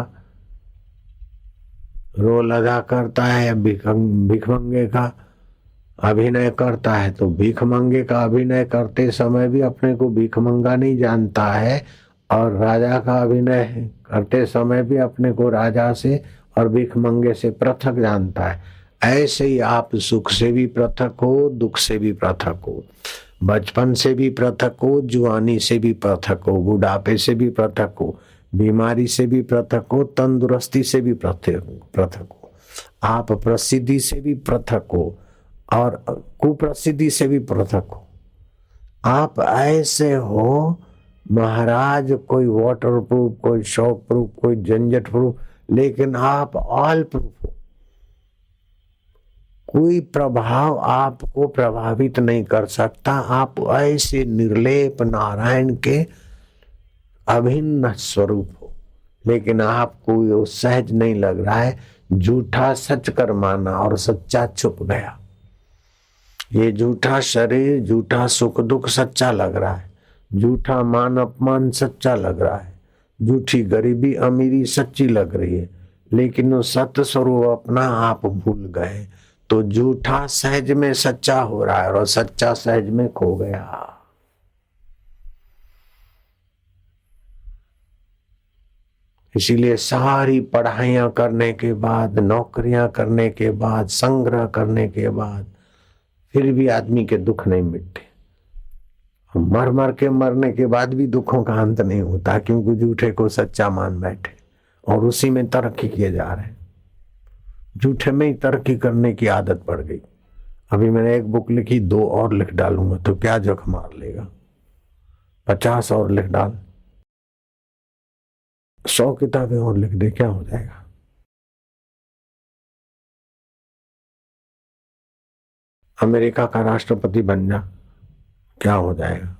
रोल 2.19 2.51
अदा 2.51 2.79
करता 2.79 3.23
है 3.23 3.53
भीख 3.63 4.49
मंगे 4.49 4.85
का 4.87 5.11
अभिनय 5.99 6.49
करता 6.49 6.93
है। 6.93 7.11
तो 7.11 7.29
भीख 7.29 7.63
मंगे 7.63 8.03
का 8.03 8.23
अभिनय 8.23 8.63
करते 8.65 9.09
समय 9.11 9.47
भी 9.47 9.61
अपने 9.61 9.95
को 9.95 10.09
भीख 10.09 10.37
मंगा 10.37 10.75
नहीं 10.75 10.97
जानता 10.97 11.45
है 11.45 11.83
और 12.29 12.51
राजा 12.51 12.99
का 12.99 13.21
अभिनय 13.21 13.89
करते 14.05 14.45
समय 14.45 14.83
भी 14.83 14.97
अपने 14.97 15.31
को 15.31 15.49
राजा 15.49 15.91
से 15.93 16.23
और 16.57 16.69
भीख 16.69 16.97
मंगे 16.97 17.33
से 17.33 17.49
पृथक 17.51 17.99
जानता 17.99 18.47
है। 18.47 18.61
ऐसे 19.03 19.45
ही 19.45 19.59
आप 19.59 19.95
सुख 19.95 20.31
से 20.31 20.51
भी 20.51 20.65
पृथक 20.67 21.15
हो, 21.21 21.49
दुख 21.49 21.77
से 21.77 21.97
भी 21.97 22.11
पृथक 22.13 22.61
हो। 22.67 22.83
बचपन 23.43 23.93
से 23.93 24.13
भी 24.13 24.29
पृथक 24.29 24.75
हो, 24.83 25.01
जुआनी 25.01 25.57
से 25.59 25.79
भी 25.79 25.93
पृथक 25.93 26.43
हो, 26.47 26.57
बुढ़ापे 26.57 27.17
से 27.17 27.35
भी 27.35 27.49
पृथक 27.49 27.95
हो, 28.01 28.17
बीमारी 28.55 29.07
से 29.07 29.25
भी 29.27 29.41
पृथक 29.41 29.85
हो, 29.93 30.03
तंदुरुस्ती 30.03 30.83
से 30.83 31.01
भी 31.01 31.13
पृथक 31.13 32.27
हो 32.31 32.39
आप 33.03 33.31
प्रसिद्धि 33.31 33.99
से 33.99 34.19
भी 34.21 34.33
पृथक 34.47 34.85
हो 34.93 35.17
और 35.73 36.03
कुप्रसिद्धि 36.41 37.09
से 37.09 37.27
भी 37.27 37.39
पृथक 37.39 37.87
हो। 37.91 38.07
आप 39.05 39.39
ऐसे 39.39 40.13
हो, 40.13 40.79
महाराज, 41.31 42.11
कोई 42.29 42.45
वाटर 42.45 42.99
प्रूफ 42.99 43.37
कोई 43.43 43.63
शॉक 43.63 44.03
प्रूफ 44.07 44.29
कोई 44.41 44.55
झंझट 44.55 45.09
प्रूफ 45.09 45.41
लेकिन 45.71 46.15
आप 46.15 46.55
ऑल 46.55 47.03
प्रूफ 47.03 47.45
हो। 47.45 47.52
कोई 49.73 49.99
प्रभाव 49.99 50.79
आपको 50.79 51.47
प्रभावित 51.47 52.19
नहीं 52.19 52.43
कर 52.43 52.65
सकता। 52.65 53.11
आप 53.11 53.55
ऐसे 53.59 54.25
निर्लेप 54.25 55.01
नारायण 55.01 55.75
के 55.75 56.07
अभिन्न 57.27 57.93
स्वरूप 57.93 58.49
हो। 58.61 58.71
लेकिन 59.27 59.61
आपको 59.61 60.39
ये 60.39 60.45
सहज 60.45 60.93
नहीं 60.93 61.15
लग 61.15 61.45
रहा 61.45 61.61
है। 61.61 61.77
झूठा 62.13 62.73
सच 62.73 63.09
कर 63.09 63.33
माना 63.33 63.71
और 63.71 63.97
सच्चा 63.97 64.47
छुप 64.47 64.83
गया। 64.83 65.19
ये 66.53 66.71
झूठा 66.71 67.19
शरीर, 67.19 67.83
झूठा 67.83 68.27
सुख 68.27 68.61
दुख 68.61 68.89
सच्चा 68.89 69.31
लग 69.31 69.55
रहा 69.55 69.73
है। 69.73 69.93
झूठा 70.35 70.83
मान 70.83 71.17
अपमान 71.17 71.71
सच्चा 71.71 72.15
लग 72.15 72.41
रहा 72.41 72.57
है। 72.57 72.79
झूठी 73.21 73.63
गरीबी 73.63 74.13
अमीरी 74.13 74.65
सच्ची 74.65 75.07
लग 75.07 75.35
रही 75.35 75.57
है। 75.57 75.69
लेकिन 76.13 76.53
वो 76.53 76.61
सत्य 76.61 77.03
स्वरूप 77.03 77.45
अपना 77.45 77.81
आप 77.81 78.25
भूल 78.25 78.73
गए। 78.77 79.07
तो 79.49 79.61
झूठा 79.63 80.25
सहज 80.27 80.71
में 80.71 80.93
सच्चा 80.93 81.41
हो 81.41 81.63
रहा 81.63 81.81
है 81.83 81.91
और 81.91 82.05
सच्चा 82.05 82.53
सहज 82.53 82.89
में 82.89 83.11
खो 83.13 83.35
गया। 83.35 83.89
इसीलिए 89.35 89.75
सारी 89.75 90.39
पढ़ाइयाँ 90.39 91.09
करने 91.11 91.51
के 91.53 91.73
बाद, 91.73 92.19
नौकरियाँ 92.19 92.87
करने 92.89 93.29
के 93.29 93.51
बाद, 93.51 93.87
संग्रह 93.87 94.45
करने 94.45 94.87
के 94.87 95.09
बाद 95.09 95.45
फिर 96.33 96.51
भी 96.51 96.67
आदमी 96.67 97.05
के 97.05 97.17
दुख 97.17 97.47
नहीं 97.47 97.61
मिटते। 97.61 98.01
मर 99.35 99.71
मर 99.71 99.91
के 99.91 100.09
मरने 100.09 100.51
के 100.51 100.65
बाद 100.65 100.93
भी 100.93 101.07
दुखों 101.07 101.43
का 101.43 101.53
अंत 101.53 101.81
नहीं 101.81 102.01
होता, 102.01 102.37
क्योंकि 102.39 102.75
झूठे 102.75 103.11
को 103.11 103.29
सच्चा 103.29 103.69
मान 103.69 103.99
बैठे 103.99 104.35
और 104.87 105.05
उसी 105.05 105.29
में 105.29 105.47
तरक्की 105.49 105.87
किए 105.87 106.11
जा 106.11 106.33
रहे 106.33 106.45
हैं। 106.45 106.62
झूठे 107.77 108.11
में 108.11 108.27
ही 108.27 108.33
तरक्की 108.33 108.75
करने 108.77 109.13
की 109.13 109.27
आदत 109.27 109.63
पड़ 109.67 109.81
गई। 109.81 110.01
अभी 110.71 110.89
मैंने 110.89 111.15
एक 111.15 111.23
बुक 111.23 111.51
लिखी, 111.51 111.79
दो 111.79 112.07
और 112.09 112.33
लिख 112.33 112.53
डालूँगा 112.53 112.97
तो 112.97 113.15
क्या 113.15 113.37
जख 113.37 113.67
मार 113.67 113.93
लेगा? 113.93 114.27
पचास 115.47 115.91
और 115.91 116.11
लिख 116.11 116.25
डाल। 116.25 116.59
सौ 118.87 119.13
किताबें 119.13 119.57
और 119.57 119.77
लिख 119.77 119.91
दे, 119.91 120.11
क्या 120.11 120.27
हो 120.27 120.43
जाएगा? 120.43 120.79
अमेरिका 126.01 126.45
का 126.45 126.61
राष्ट्रपति 126.61 127.21
बन 127.21 127.47
जा 127.49 127.57
क्या 128.61 128.73
हो 128.73 128.93
जाएगा? 128.93 129.35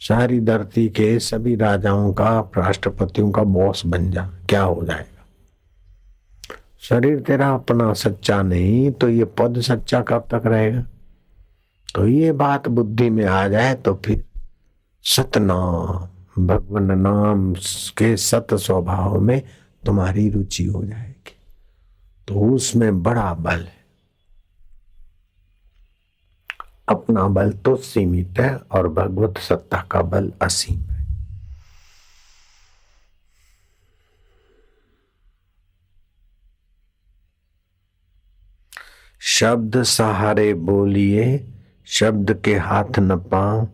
सारी 0.00 0.40
धरती 0.40 0.88
के 0.88 1.18
सभी 1.18 1.56
राजाओं 1.56 2.12
का, 2.12 2.40
राष्ट्रपतियों 2.56 3.30
का 3.30 3.42
बॉस 3.42 3.86
बन 3.86 4.10
जा, 4.10 4.26
क्या 4.48 4.62
हो 4.62 4.84
जाएगा? 4.84 5.15
शरीर 6.88 7.20
तेरा 7.20 7.48
अपना 7.50 7.92
सच्चा 7.92 8.42
नहीं 8.42 8.90
तो 8.92 9.08
ये 9.08 9.24
पद 9.38 9.60
सच्चा 9.60 10.00
कब 10.00 10.28
तक 10.30 10.42
रहेगा? 10.46 10.84
तो 11.94 12.06
ये 12.06 12.32
बात 12.32 12.68
बुद्धि 12.68 13.10
में 13.10 13.24
आ 13.24 13.48
जाए 13.48 13.74
तो 13.74 13.94
फिर 14.04 14.24
सतनाम, 15.04 16.46
भगवान 16.46 16.98
नाम 17.00 17.52
के 17.98 18.16
सत 18.16 18.54
स्वभाव 18.54 19.20
में 19.20 19.42
तुम्हारी 19.86 20.28
रुचि 20.30 20.64
हो 20.64 20.84
जाएगी। 20.84 21.36
तो 22.28 22.34
उसमें 22.54 23.02
बड़ा 23.02 23.34
बल 23.34 23.60
है। 23.60 23.84
अपना 26.88 27.28
बल 27.28 27.50
तो 27.50 27.76
सीमित 27.76 28.40
है 28.40 28.56
और 28.56 28.88
भगवत 28.88 29.38
सत्ता 29.38 29.84
का 29.90 30.02
बल 30.02 30.32
असीम 30.42 30.80
है। 30.80 30.95
शब्द 39.36 39.82
सहारे 39.82 40.52
बोलिए, 40.54 41.24
शब्द 41.88 42.32
के 42.44 42.54
हाथ 42.56 42.98
न 42.98 43.16
पाओ 43.32 43.66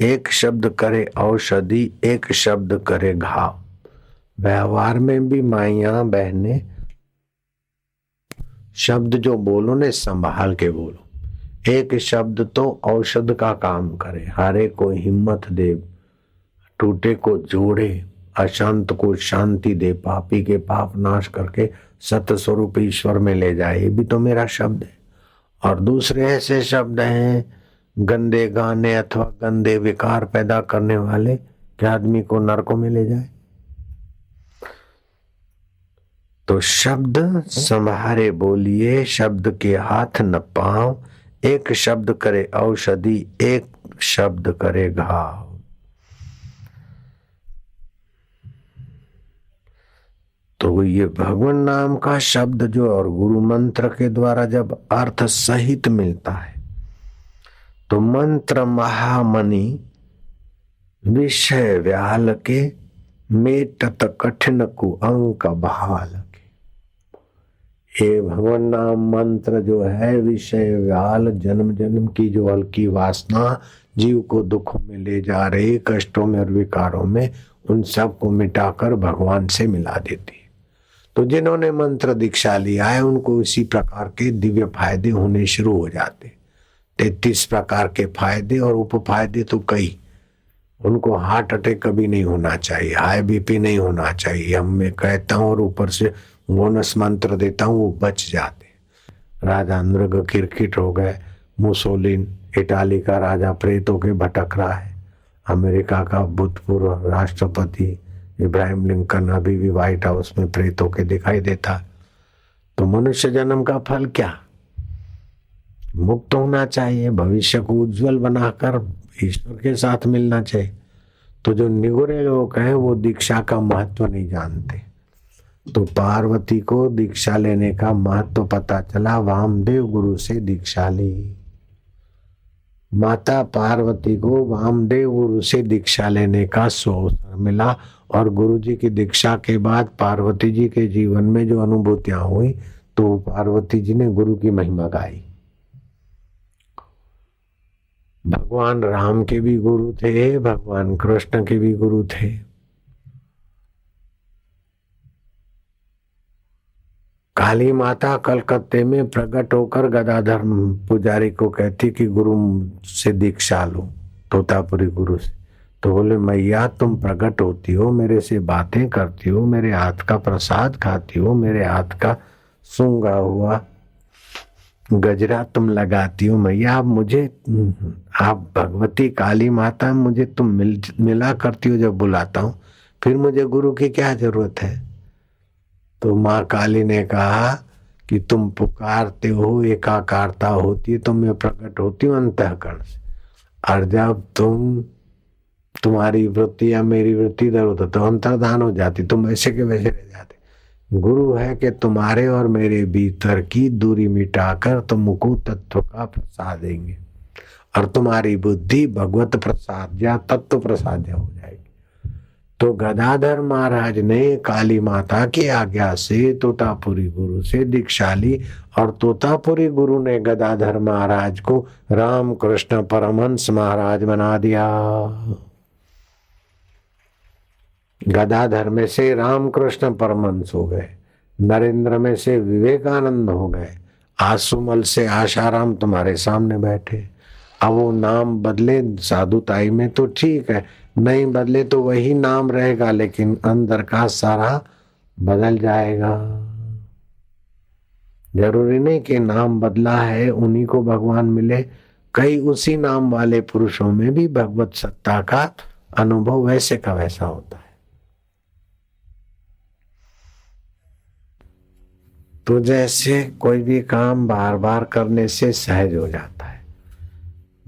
एक 0.00 0.28
शब्द 0.32 0.68
करे 0.70 1.04
औषधि, 1.18 1.90
एक 2.04 2.32
शब्द 2.32 2.72
करे 2.88 3.12
घाव। 3.14 3.58
व्यवहार 4.38 4.98
में 4.98 5.28
भी 5.28 5.40
माइया 5.42 6.02
बहने, 6.04 6.60
शब्द 8.76 9.16
जो 9.16 9.36
बोलो 9.38 9.74
ने 9.74 9.90
संभाल 9.90 10.54
के 10.54 10.70
बोलो। 10.70 11.72
एक 11.72 11.94
शब्द 11.98 12.40
तो 12.56 12.64
औषध 12.84 13.34
का 13.34 13.52
काम 13.58 13.94
करे, 13.96 14.24
हारे 14.26 14.66
को 14.68 14.90
हिम्मत 14.90 15.50
दे, 15.52 15.74
टूटे 16.80 17.14
को 17.14 17.36
जोड़े, 17.38 18.04
अशांत 18.38 18.92
को 18.92 19.14
शांति 19.16 19.74
दे, 19.74 19.92
पापी 19.92 20.42
के 20.44 20.58
पाप 20.58 20.96
नाश 20.96 21.28
करके 21.28 21.70
सत 22.00 22.32
स्वरूप 22.32 22.78
ईश्वर 22.78 23.18
में 23.18 23.34
ले 23.34 23.54
जाए, 23.54 23.80
ये 23.80 23.88
भी 23.90 24.04
तो 24.04 24.18
मेरा 24.18 24.46
शब्द 24.48 24.82
है। 24.82 25.01
और 25.64 25.80
दूसरे 25.80 26.26
ऐसे 26.26 26.62
शब्द 26.62 27.00
हैं, 27.00 27.62
गंदे 27.98 28.48
गाने 28.48 28.94
अथवा 28.94 29.24
गंदे 29.24 29.78
विकार 29.78 30.24
पैदा 30.24 30.60
करने 30.60 30.96
वाले 30.96 31.36
कि 31.36 31.86
आदमी 31.86 32.22
को 32.22 32.38
नरकों 32.38 32.76
में 32.76 32.90
ले 32.90 33.06
जाए? 33.06 33.28
तो 36.48 36.60
शब्द 36.60 37.42
संभारे 37.46 38.30
बोलिए, 38.30 39.04
शब्द 39.04 39.58
के 39.62 39.76
हाथ 39.76 40.22
न 40.22 40.38
पाओ 40.38 41.00
एक 41.44 41.72
शब्द 41.72 42.12
करे 42.12 42.50
औषधि, 42.54 43.26
एक 43.40 43.66
शब्द 44.00 44.48
करे 44.62 44.90
घाव। 44.90 45.51
तो 50.62 50.82
ये 50.82 51.06
भगवान 51.06 51.56
नाम 51.56 51.96
का 51.96 52.18
शब्द 52.18 52.66
जो 52.66 52.90
और 52.90 53.10
गुरु 53.10 53.40
मंत्र 53.40 53.88
के 53.88 54.08
द्वारा 54.08 54.44
जब 54.44 54.78
अर्थ 54.92 55.22
सहित 55.22 55.88
मिलता 55.88 56.32
है 56.32 56.62
तो 57.90 58.00
मंत्र 58.00 58.64
महामणि 58.64 59.80
विषय 61.06 61.78
व्याल 61.78 62.34
के 62.34 62.72
मेटत 63.32 64.16
कठिन 64.20 64.66
कु 64.66 64.92
अंक 64.92 65.46
बहाल 65.46 66.08
के। 66.08 68.06
ये 68.06 68.20
भगवान 68.20 68.62
नाम 68.62 69.10
मंत्र 69.16 69.60
जो 69.60 69.82
है, 69.82 70.16
विषय 70.16 70.76
व्याल 70.76 71.30
जन्म 71.30 71.74
जन्म 71.74 72.06
की 72.06 72.28
जो 72.28 72.48
हल्की 72.48 72.86
वासना, 72.86 73.60
जीव 73.96 74.20
को 74.20 74.42
दुखों 74.42 74.80
में 74.80 74.98
ले 74.98 75.20
जा 75.20 75.46
रही, 75.46 75.80
कष्टों 75.86 76.26
में 76.26 76.40
और 76.40 76.50
विकारों 76.50 77.04
में, 77.04 77.30
उन 77.70 77.82
सबको 77.82 78.30
मिटाकर 78.30 78.94
भगवान 78.94 79.46
से 79.46 79.66
मिला 79.66 79.98
देती 79.98 80.41
तो 81.16 81.24
जिन्होंने 81.24 81.70
मंत्र 81.70 82.14
दीक्षा 82.14 82.56
लिया 82.56 82.86
है, 82.86 83.00
उनको 83.00 83.40
इसी 83.42 83.64
प्रकार 83.64 84.08
के 84.18 84.30
दिव्य 84.32 84.66
फ़ायदे 84.76 85.10
होने 85.10 85.46
शुरू 85.46 85.76
हो 85.78 85.88
जाते 85.88 86.32
तैतीस 86.98 87.44
प्रकार 87.46 87.88
के 87.96 88.06
फ़ायदे 88.18 88.58
और 88.58 88.74
उप 88.74 88.96
फ़ायदे 89.06 89.42
तो 89.42 89.58
कई। 89.68 89.98
उनको 90.80 91.16
हार्ट 91.16 91.52
अटैक 91.54 91.82
कभी 91.82 92.06
नहीं 92.06 92.24
होना 92.24 92.54
चाहिए, 92.56 92.94
हाई 92.94 93.22
बीपी 93.22 93.58
नहीं 93.58 93.78
होना 93.78 94.12
चाहिए। 94.12 94.54
हम 94.54 94.72
मैं 94.74 94.92
कहता 94.92 95.34
हूँ 95.34 95.50
और 95.50 95.60
ऊपर 95.60 95.90
से 95.90 96.12
बोनस 96.50 96.96
मंत्र 96.96 97.36
देता 97.36 97.64
हूँ, 97.64 97.78
वो 97.78 97.98
बच 98.02 98.28
जाते 98.32 98.66
राजा 99.44 99.80
नृग 99.82 100.26
किरकिट 100.30 100.78
हो 100.78 100.92
गए। 100.92 101.14
मुसोलिन 101.60 102.26
इटाली 102.58 103.00
का 103.00 103.18
राजा 103.18 103.52
प्रेतों 103.54 103.98
के 103.98 104.12
भटक 104.14 104.56
रहा 104.58 104.72
है। 104.72 104.90
अमेरिका 105.46 106.02
का 106.04 106.24
भूतपूर्व 106.26 107.08
राष्ट्रपति 107.10 107.86
इब्राहिम 108.40 108.86
लिंकन 108.86 109.28
अभी 109.28 109.56
भी 109.56 109.70
व्हाइट 109.70 110.06
हाउस 110.06 110.34
में 110.38 110.50
प्रेत 110.50 110.80
होके 110.80 111.04
दिखाई 111.04 111.40
देता। 111.40 111.88
तो 112.78 112.86
मनुष्य 112.86 113.30
जन्म 113.30 113.62
का 113.62 113.78
फल 113.78 114.06
क्या? 114.06 114.38
मुक्त 115.96 116.34
होना 116.34 116.66
चाहिए, 116.66 117.10
भविष्य 117.10 117.60
को 117.60 117.74
उज्जवल 117.74 118.18
बनाकर 118.18 118.92
ईश्वर 119.24 119.52
के 119.52 119.74
साथ 119.74 120.06
मिलना 120.06 120.42
चाहिए। 120.42 120.72
तो 121.44 121.54
जो 121.54 121.68
निगुरे 121.68 122.22
लोग 122.22 122.58
हैं, 122.58 122.74
वो 122.74 122.94
दीक्षा 122.94 123.40
का 123.40 123.60
महत्व 123.60 124.06
नहीं 124.06 124.28
जानते। 124.28 124.82
तो 125.74 125.84
पार्वती 125.84 126.60
को 126.60 126.88
दीक्षा 126.88 127.36
लेने 127.36 127.74
का 127.74 127.92
महत्व 127.92 128.46
पता 128.46 128.80
चला, 128.80 129.18
वामदेव 129.18 129.86
गुरु 129.86 130.16
से 130.16 130.34
दीक्षा 130.34 130.88
ली। 130.88 131.36
माता 132.94 133.42
पार्वती 133.42 134.16
को 134.16 134.44
वामदेव 134.44 135.10
गुरु 135.10 135.40
से 135.40 135.62
दीक्षा 135.62 136.08
लेने 136.08 136.46
का 136.46 136.62
अवसर 136.62 137.34
मिला 137.36 137.76
और 138.14 138.28
गुरु 138.28 138.58
जी 138.58 138.76
की 138.76 138.90
दीक्षा 138.90 139.36
के 139.36 139.58
बाद 139.58 139.88
पार्वती 140.00 140.50
जी 140.50 140.68
के 140.68 140.86
जीवन 140.86 141.24
में 141.24 141.48
जो 141.48 141.60
अनुभूतियाँ 141.60 142.22
हुई 142.24 142.52
तो 142.96 143.18
पार्वती 143.18 143.80
जी 143.80 143.94
ने 143.94 144.06
गुरु 144.06 144.34
की 144.36 144.50
महिमा 144.50 144.88
गाई। 144.88 145.24
भगवान 148.26 148.82
राम 148.82 149.24
के 149.24 149.40
भी 149.40 149.58
गुरु 149.58 149.92
थे, 149.92 150.38
भगवान 150.38 150.96
कृष्ण 150.96 151.44
के 151.44 151.58
भी 151.58 151.72
गुरु 151.74 152.04
थे। 152.04 152.52
काली 157.36 157.72
माता 157.72 158.16
कलकत्ते 158.16 158.84
में 158.84 159.10
प्रकट 159.10 159.54
होकर 159.54 159.88
गदाधर 159.88 160.42
पुजारी 160.88 161.30
को 161.30 161.48
कहती 161.50 161.90
कि 161.90 162.06
गुरु 162.06 162.34
से 162.84 163.12
दीक्षा 163.12 163.64
लो, 163.64 163.88
तोतापुरी 164.32 164.86
गुरु 164.86 165.18
से। 165.18 165.41
तो 165.82 165.92
बोले, 165.92 166.16
मैया, 166.16 166.68
तुम 166.68 166.96
प्रकट 166.96 167.40
होती 167.40 167.72
हो, 167.72 167.92
मेरे 167.92 168.20
से 168.20 168.38
बातें 168.38 168.88
करती 168.88 169.30
हो, 169.30 169.46
मेरे 169.46 169.72
हाथ 169.72 169.92
का 169.92 170.16
प्रसाद 170.16 170.76
खाती 170.76 171.20
हो, 171.20 171.34
मेरे 171.34 171.64
हाथ 171.64 171.84
का 171.84 172.16
सूँगा 172.62 173.14
हुआ 173.14 173.60
गजरा 174.92 175.44
तुम 175.44 175.68
लगाती 175.68 176.26
हो, 176.26 176.38
मैया, 176.38 176.74
आप 176.74 176.84
मुझे, 176.84 177.24
आप 178.20 178.50
भगवती 178.56 179.08
काली 179.08 179.50
माता, 179.50 179.92
मुझे 179.92 180.24
तुम 180.24 180.46
मिल, 180.46 180.82
मिला 181.00 181.32
करती 181.32 181.68
हो 181.68 181.76
जब 181.76 181.98
बुलाता 181.98 182.40
हूँ, 182.40 182.60
फिर 183.04 183.16
मुझे 183.16 183.44
गुरु 183.44 183.72
की 183.72 183.88
क्या 183.88 184.14
ज़रूरत 184.14 184.54
है? 184.62 184.82
तो 186.02 186.14
माँ 186.16 186.44
काली 186.44 186.84
ने 186.84 187.04
कहा 187.04 187.54
कि, 188.08 188.20
तुम 188.20 188.50
पुकारते 188.50 189.28
हो, 189.28 189.62
एकाकारता 189.64 190.48
होती 190.48 190.92
है 190.92 190.98
तो 190.98 191.12
मैं 191.12 191.34
प्रकट 191.34 191.80
होती 191.80 192.06
हूँ 192.06 192.16
अंतकरण 192.16 192.82
से। 192.82 193.00
और 193.72 193.84
जब 193.84 194.22
तुम 194.36 194.84
तुम्हारी 195.74 196.26
वृत्ति 196.28 196.72
या 196.72 196.82
मेरी 196.82 197.14
वृत्ति 197.14 197.46
इधर 197.46 197.64
उधर 197.64 197.86
तो 197.86 198.04
अंतर्धान 198.04 198.62
हो 198.62 198.70
जाती, 198.72 199.02
तुम 199.04 199.30
ऐसे 199.30 199.50
के 199.50 199.62
वैसे 199.62 199.88
रह 199.88 200.08
जाते। 200.10 200.36
गुरु 200.90 201.32
है 201.34 201.54
कि 201.56 201.70
तुम्हारे 201.72 202.26
और 202.28 202.48
मेरे 202.48 202.84
भीतर 202.86 203.40
की 203.42 203.68
दूरी 203.70 204.06
मिटाकर 204.08 204.80
तुमको 204.80 205.34
तत्व 205.46 205.80
का 205.80 206.04
प्रसाद 206.06 206.58
देंगे, 206.58 206.96
और 207.74 207.86
तुम्हारी 207.86 208.36
बुद्धि 208.36 208.86
भगवत 208.88 209.36
प्रसाद 209.36 210.02
या 210.02 210.16
तत्व 210.30 210.58
प्रसाद 210.58 211.10
हो 211.10 211.28
जाएगी। 211.32 211.58
तो 212.60 212.72
गदाधर 212.72 213.40
महाराज 213.40 213.98
ने 213.98 214.24
काली 214.36 214.78
माता 214.80 215.24
की 215.26 215.46
आज्ञा 215.50 215.94
से 215.94 216.32
तोतापुरी 216.34 217.06
गुरु 217.08 217.42
से 217.42 217.64
दीक्षा 217.64 218.12
ली, 218.14 218.40
और 218.78 218.90
तोतापुरी 219.00 219.68
गुरु 219.68 220.02
ने 220.02 220.18
गदाधर 220.20 220.78
महाराज 220.80 221.40
को 221.40 221.58
राम 221.92 222.34
कृष्ण 222.34 222.82
परमहंस 222.82 223.48
महाराज 223.50 224.04
बना 224.04 224.36
दिया। 224.38 224.68
गदाधर 228.08 228.68
में 228.68 228.86
से 228.86 229.14
रामकृष्ण 229.14 229.92
परमहंस 229.94 230.52
हो 230.54 230.66
गए। 230.66 230.88
नरेंद्र 231.40 231.98
में 231.98 232.14
से 232.16 232.38
विवेकानंद 232.38 233.30
हो 233.30 233.48
गए। 233.48 233.68
आसुमल 234.20 234.82
से 234.82 235.06
आशाराम 235.06 235.74
तुम्हारे 235.74 236.16
सामने 236.16 236.58
बैठे। 236.58 237.08
अब 237.62 237.72
वो 237.72 237.90
नाम 237.92 238.42
बदले 238.42 238.96
साधुताई 238.96 239.70
में 239.70 239.88
तो 239.90 240.06
ठीक 240.06 240.50
है, 240.50 240.64
नहीं 240.98 241.26
बदले 241.26 241.64
तो 241.64 241.82
वही 241.82 242.14
नाम 242.14 242.50
रहेगा, 242.50 242.90
लेकिन 242.90 243.38
अंदर 243.44 243.82
का 243.82 244.06
सारा 244.06 244.60
बदल 245.20 245.58
जाएगा। 245.58 246.38
ज़रूरी 248.36 248.78
नहीं 248.78 249.00
कि 249.00 249.18
नाम 249.18 249.60
बदला 249.60 249.96
है, 249.96 250.30
उन्हीं 250.30 250.66
को 250.66 250.82
भगवान 250.82 251.26
मिले। 251.26 251.62
कई 252.14 252.38
उसी 252.38 252.76
नाम 252.76 253.10
वाले 253.12 253.40
पुरुषों 253.40 253.92
में 253.92 254.14
भी 254.14 254.28
भगवत 254.28 254.74
सत्ता 254.74 255.20
का 255.20 255.54
अनुभव 255.98 256.46
वैसे 256.46 256.76
का 256.76 256.94
वैसा 256.94 257.26
होता 257.26 257.56
है। 257.56 257.71
तो 262.46 262.58
जैसे 262.60 263.22
कोई 263.40 263.62
भी 263.62 263.80
काम 263.82 264.26
बार 264.28 264.56
बार 264.56 264.84
करने 264.84 265.26
से 265.28 265.50
सहज 265.52 265.94
हो 265.94 266.08
जाता 266.08 266.46
है। 266.46 266.60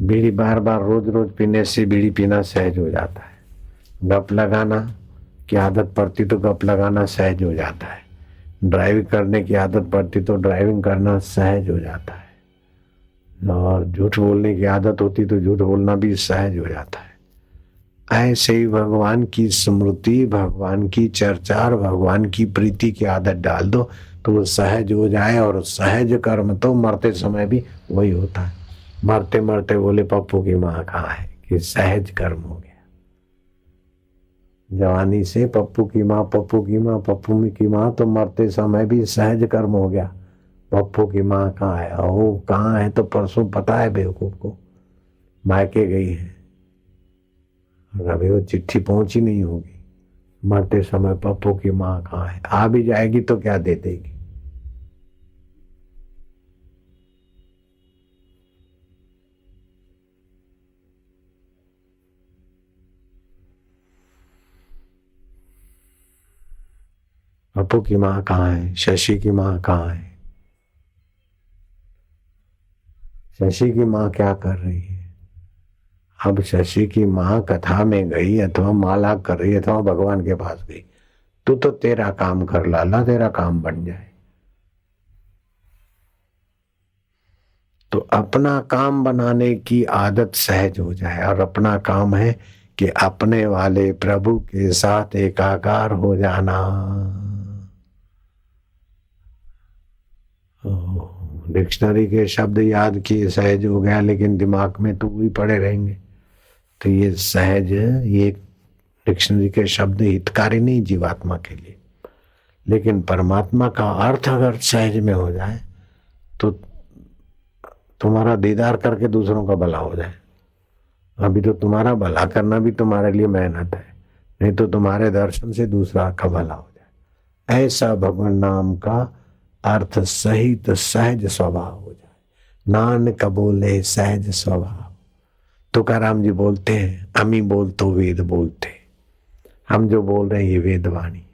बीड़ी 0.00 0.30
बार 0.30 0.60
बार 0.60 0.82
रोज 0.82 1.08
रोज 1.08 1.30
पीने 1.30 1.64
से 1.64 1.84
बीड़ी 1.86 2.10
पीना 2.10 2.40
सहज 2.42 2.78
हो 2.78 2.88
जाता 2.90 3.20
है। 3.20 4.08
गप 4.08 4.32
लगाना 4.32 4.80
की 5.48 5.56
आदत 5.56 5.92
पड़ती 5.96 6.24
तो 6.24 6.38
गप 6.38 6.64
लगाना 6.64 7.04
सहज 7.06 7.42
हो 7.42 7.52
जाता 7.54 7.86
है। 7.86 8.02
ड्राइविंग 8.64 9.06
करने 9.06 9.42
की 9.42 9.54
आदत 9.54 9.90
पड़ती 9.92 10.20
तो 10.20 10.36
ड्राइविंग 10.36 10.82
करना 10.84 11.18
सहज 11.18 11.70
हो 11.70 11.78
जाता 11.78 12.14
है। 12.14 12.22
और 13.50 13.84
झूठ 13.84 14.18
बोलने 14.18 14.54
की 14.56 14.64
आदत 14.64 15.00
होती 15.00 15.24
तो 15.24 15.40
झूठ 15.40 15.58
बोलना 15.58 15.94
भी 15.94 16.14
सहज 16.16 16.58
हो 16.58 16.66
जाता 16.66 16.98
है। 16.98 17.12
ऐसे 18.22 18.56
ही 18.56 18.66
भगवान 18.68 19.22
की 19.24 19.48
स्मृति, 19.48 20.24
भगवान 20.26 20.88
की 20.88 21.06
चर्चा 21.10 21.56
और 21.56 21.76
भगवान 21.76 22.24
की 22.24 22.44
प्रीति 22.46 22.90
की 22.92 23.04
आदत 23.04 23.36
डाल 23.36 23.70
दो। 23.70 23.88
तो 24.24 24.32
वो 24.32 24.44
सहज 24.44 24.92
हो 24.92 25.08
जाए 25.08 25.38
और 25.38 25.62
सहज 25.62 26.20
कर्म 26.24 26.56
तो 26.56 26.74
मरते 26.74 27.12
समय 27.12 27.46
भी 27.46 27.64
वही 27.90 28.10
होता 28.10 28.40
है। 28.40 28.52
मरते 29.04 29.40
मरते 29.40 29.78
बोले, 29.78 30.02
पप्पू 30.02 30.42
की 30.42 30.54
माँ 30.54 30.84
कहाँ 30.84 31.08
है? 31.08 31.28
कि 31.48 31.58
सहज 31.58 32.10
कर्म 32.10 32.40
हो 32.40 32.54
गया। 32.54 32.70
जवानी 34.72 35.24
से 35.24 35.46
पप्पू 35.46 35.84
की 35.84 36.02
माँ, 36.02 36.24
पप्पू 36.24 36.62
की 36.62 36.78
माँ, 36.78 36.98
पप्पू 36.98 37.50
की 37.50 37.66
माँ 37.66 37.94
तो 37.94 38.06
मरते 38.06 38.48
समय 38.48 38.86
भी 38.86 39.04
सहज 39.04 39.48
कर्म 39.52 39.70
हो 39.70 39.88
गया। 39.88 40.14
पप्पू 40.72 41.06
की 41.06 41.22
माँ 41.22 41.50
कहाँ 41.52 41.76
है? 41.76 41.96
ओ 41.96 42.38
कहाँ 42.38 42.80
है 42.80 42.90
तो 42.90 43.02
परसों 43.02 43.50
पता 43.50 43.78
है 43.78 43.90
बेवकूफ़ 43.90 44.34
को। 44.34 44.56
मायके 45.46 45.86
गई 45.86 46.12
है। 46.12 46.36
अभी 48.08 48.30
वो 48.30 48.40
चिट्ठी 48.40 48.78
पहुँची 48.78 49.20
नहीं 49.20 49.44
होगी। 49.44 49.84
मरते 50.44 50.82
समय 50.82 51.14
पप्पू 51.14 51.54
की 51.54 51.70
माँ 51.70 52.02
कहाँ 52.02 52.26
है? 52.26 52.42
आ 52.46 52.68
भी 52.68 52.82
जाएगी 52.82 53.20
तो 53.20 53.40
क्या 53.40 53.58
दे 53.58 53.74
देगी? 53.74 54.13
अपू 67.56 67.80
की 67.80 67.96
माँ 67.96 68.22
कहाँ 68.22 68.50
है? 68.50 68.74
शशि 68.74 69.18
की 69.18 69.30
माँ 69.30 69.60
कहाँ 69.60 69.88
है? 69.88 70.18
शशि 73.38 73.70
की 73.72 73.84
माँ 73.84 74.10
क्या 74.10 74.32
कर 74.34 74.56
रही 74.56 74.80
है? 74.80 75.14
अब 76.26 76.40
शशि 76.42 76.86
की 76.86 77.04
माँ 77.04 77.44
कथा 77.48 77.84
में 77.84 78.08
गई 78.10 78.38
अथवा 78.38 78.72
माला 78.72 79.14
कर 79.14 79.38
रही 79.38 79.54
अथवा 79.54 79.80
भगवान 79.80 80.20
के 80.20 80.34
पास 80.34 80.64
गई, 80.68 80.84
तू 81.46 81.54
तो 81.54 81.70
तेरा 81.70 82.10
काम 82.10 82.44
कर, 82.44 82.66
लाला 82.66 83.04
तेरा 83.04 83.28
काम 83.28 83.62
बन 83.62 83.84
जाए। 83.84 84.06
तो 87.92 87.98
अपना 87.98 88.60
काम 88.60 89.04
बनाने 89.04 89.54
की 89.54 89.84
आदत 89.84 90.32
सहज 90.34 90.78
हो 90.78 90.94
जाए, 90.94 91.26
और 91.26 91.40
अपना 91.40 91.78
काम 91.78 92.14
है 92.14 92.40
कि 92.78 92.88
अपने 92.88 93.46
वाले 93.46 93.92
प्रभु 93.92 94.38
के 94.38 94.72
साथ 94.72 95.16
एकाकार 95.16 95.92
हो 95.92 96.16
जाना। 96.16 96.60
डिक्शनरी 100.64 102.06
के 102.06 102.26
शब्द 102.28 102.58
याद 102.58 102.98
किए, 102.98 103.28
सहज 103.28 103.64
हो 103.66 103.80
गया, 103.80 104.00
लेकिन 104.00 104.36
दिमाग 104.38 104.74
में 104.80 104.96
तो 104.98 105.06
वही 105.08 105.28
पड़े 105.28 105.58
रहेंगे। 105.58 105.96
तो 106.80 106.90
ये 106.90 107.10
सहज, 107.12 107.72
ये 107.72 108.30
डिक्शनरी 109.06 109.48
के 109.50 109.66
शब्द 109.66 110.02
हितकारी 110.02 110.60
नहीं 110.60 110.82
जीवात्मा 110.82 111.36
के 111.38 111.54
लिए। 111.54 111.76
लेकिन 112.66 113.00
परमात्मा 113.02 113.68
का 113.68 113.88
अर्थ 114.02 114.28
अगर 114.28 114.56
सहज 114.56 114.96
में 114.96 115.12
हो 115.12 115.30
जाए 115.32 115.60
तो 116.40 116.50
तुम्हारा 118.00 118.36
दीदार 118.36 118.76
करके 118.76 119.08
दूसरों 119.08 119.46
का 119.46 119.54
भला 119.54 119.78
हो 119.78 119.94
जाए। 119.94 120.14
अभी 121.18 121.40
तो 121.40 121.52
तुम्हारा 121.52 121.92
भला 121.94 122.24
करना 122.26 122.58
भी 122.58 122.70
तुम्हारे 122.72 123.12
लिए 123.12 123.26
मेहनत 123.26 123.74
है, 123.74 123.84
नहीं 124.40 124.52
तो 124.52 124.66
तुम्हारे 124.66 125.10
दर्शन 125.10 125.52
से 125.52 125.66
दूसरा 125.66 126.10
का 126.12 126.28
भला 126.28 126.54
हो 126.54 126.68
जाए। 126.70 127.64
ऐसा 127.64 127.94
भगवान 127.94 128.34
नाम 128.34 128.74
का 128.76 128.96
अर्थ 129.64 129.98
सहित 129.98 130.70
सहज 130.70 131.26
स्वभाव 131.26 131.74
हो 131.74 131.92
जाए। 131.92 132.12
नानक 132.68 133.24
बोले, 133.24 133.82
सहज 133.82 134.30
स्वभाव। 134.30 134.92
तुकाराम 135.74 136.22
जी 136.22 136.30
बोलते 136.30 136.72
हैं, 136.72 137.12
अमी 137.16 137.42
बोल 137.42 137.70
तो 137.70 137.90
वेद 137.90 138.20
बोलते। 138.20 138.68
हम 139.68 139.88
जो 139.88 140.02
बोल 140.02 140.28
रहे 140.28 140.44
हैं, 140.44 140.50
ये 140.50 140.58
वेद 140.58 140.86
वाणी 140.86 141.26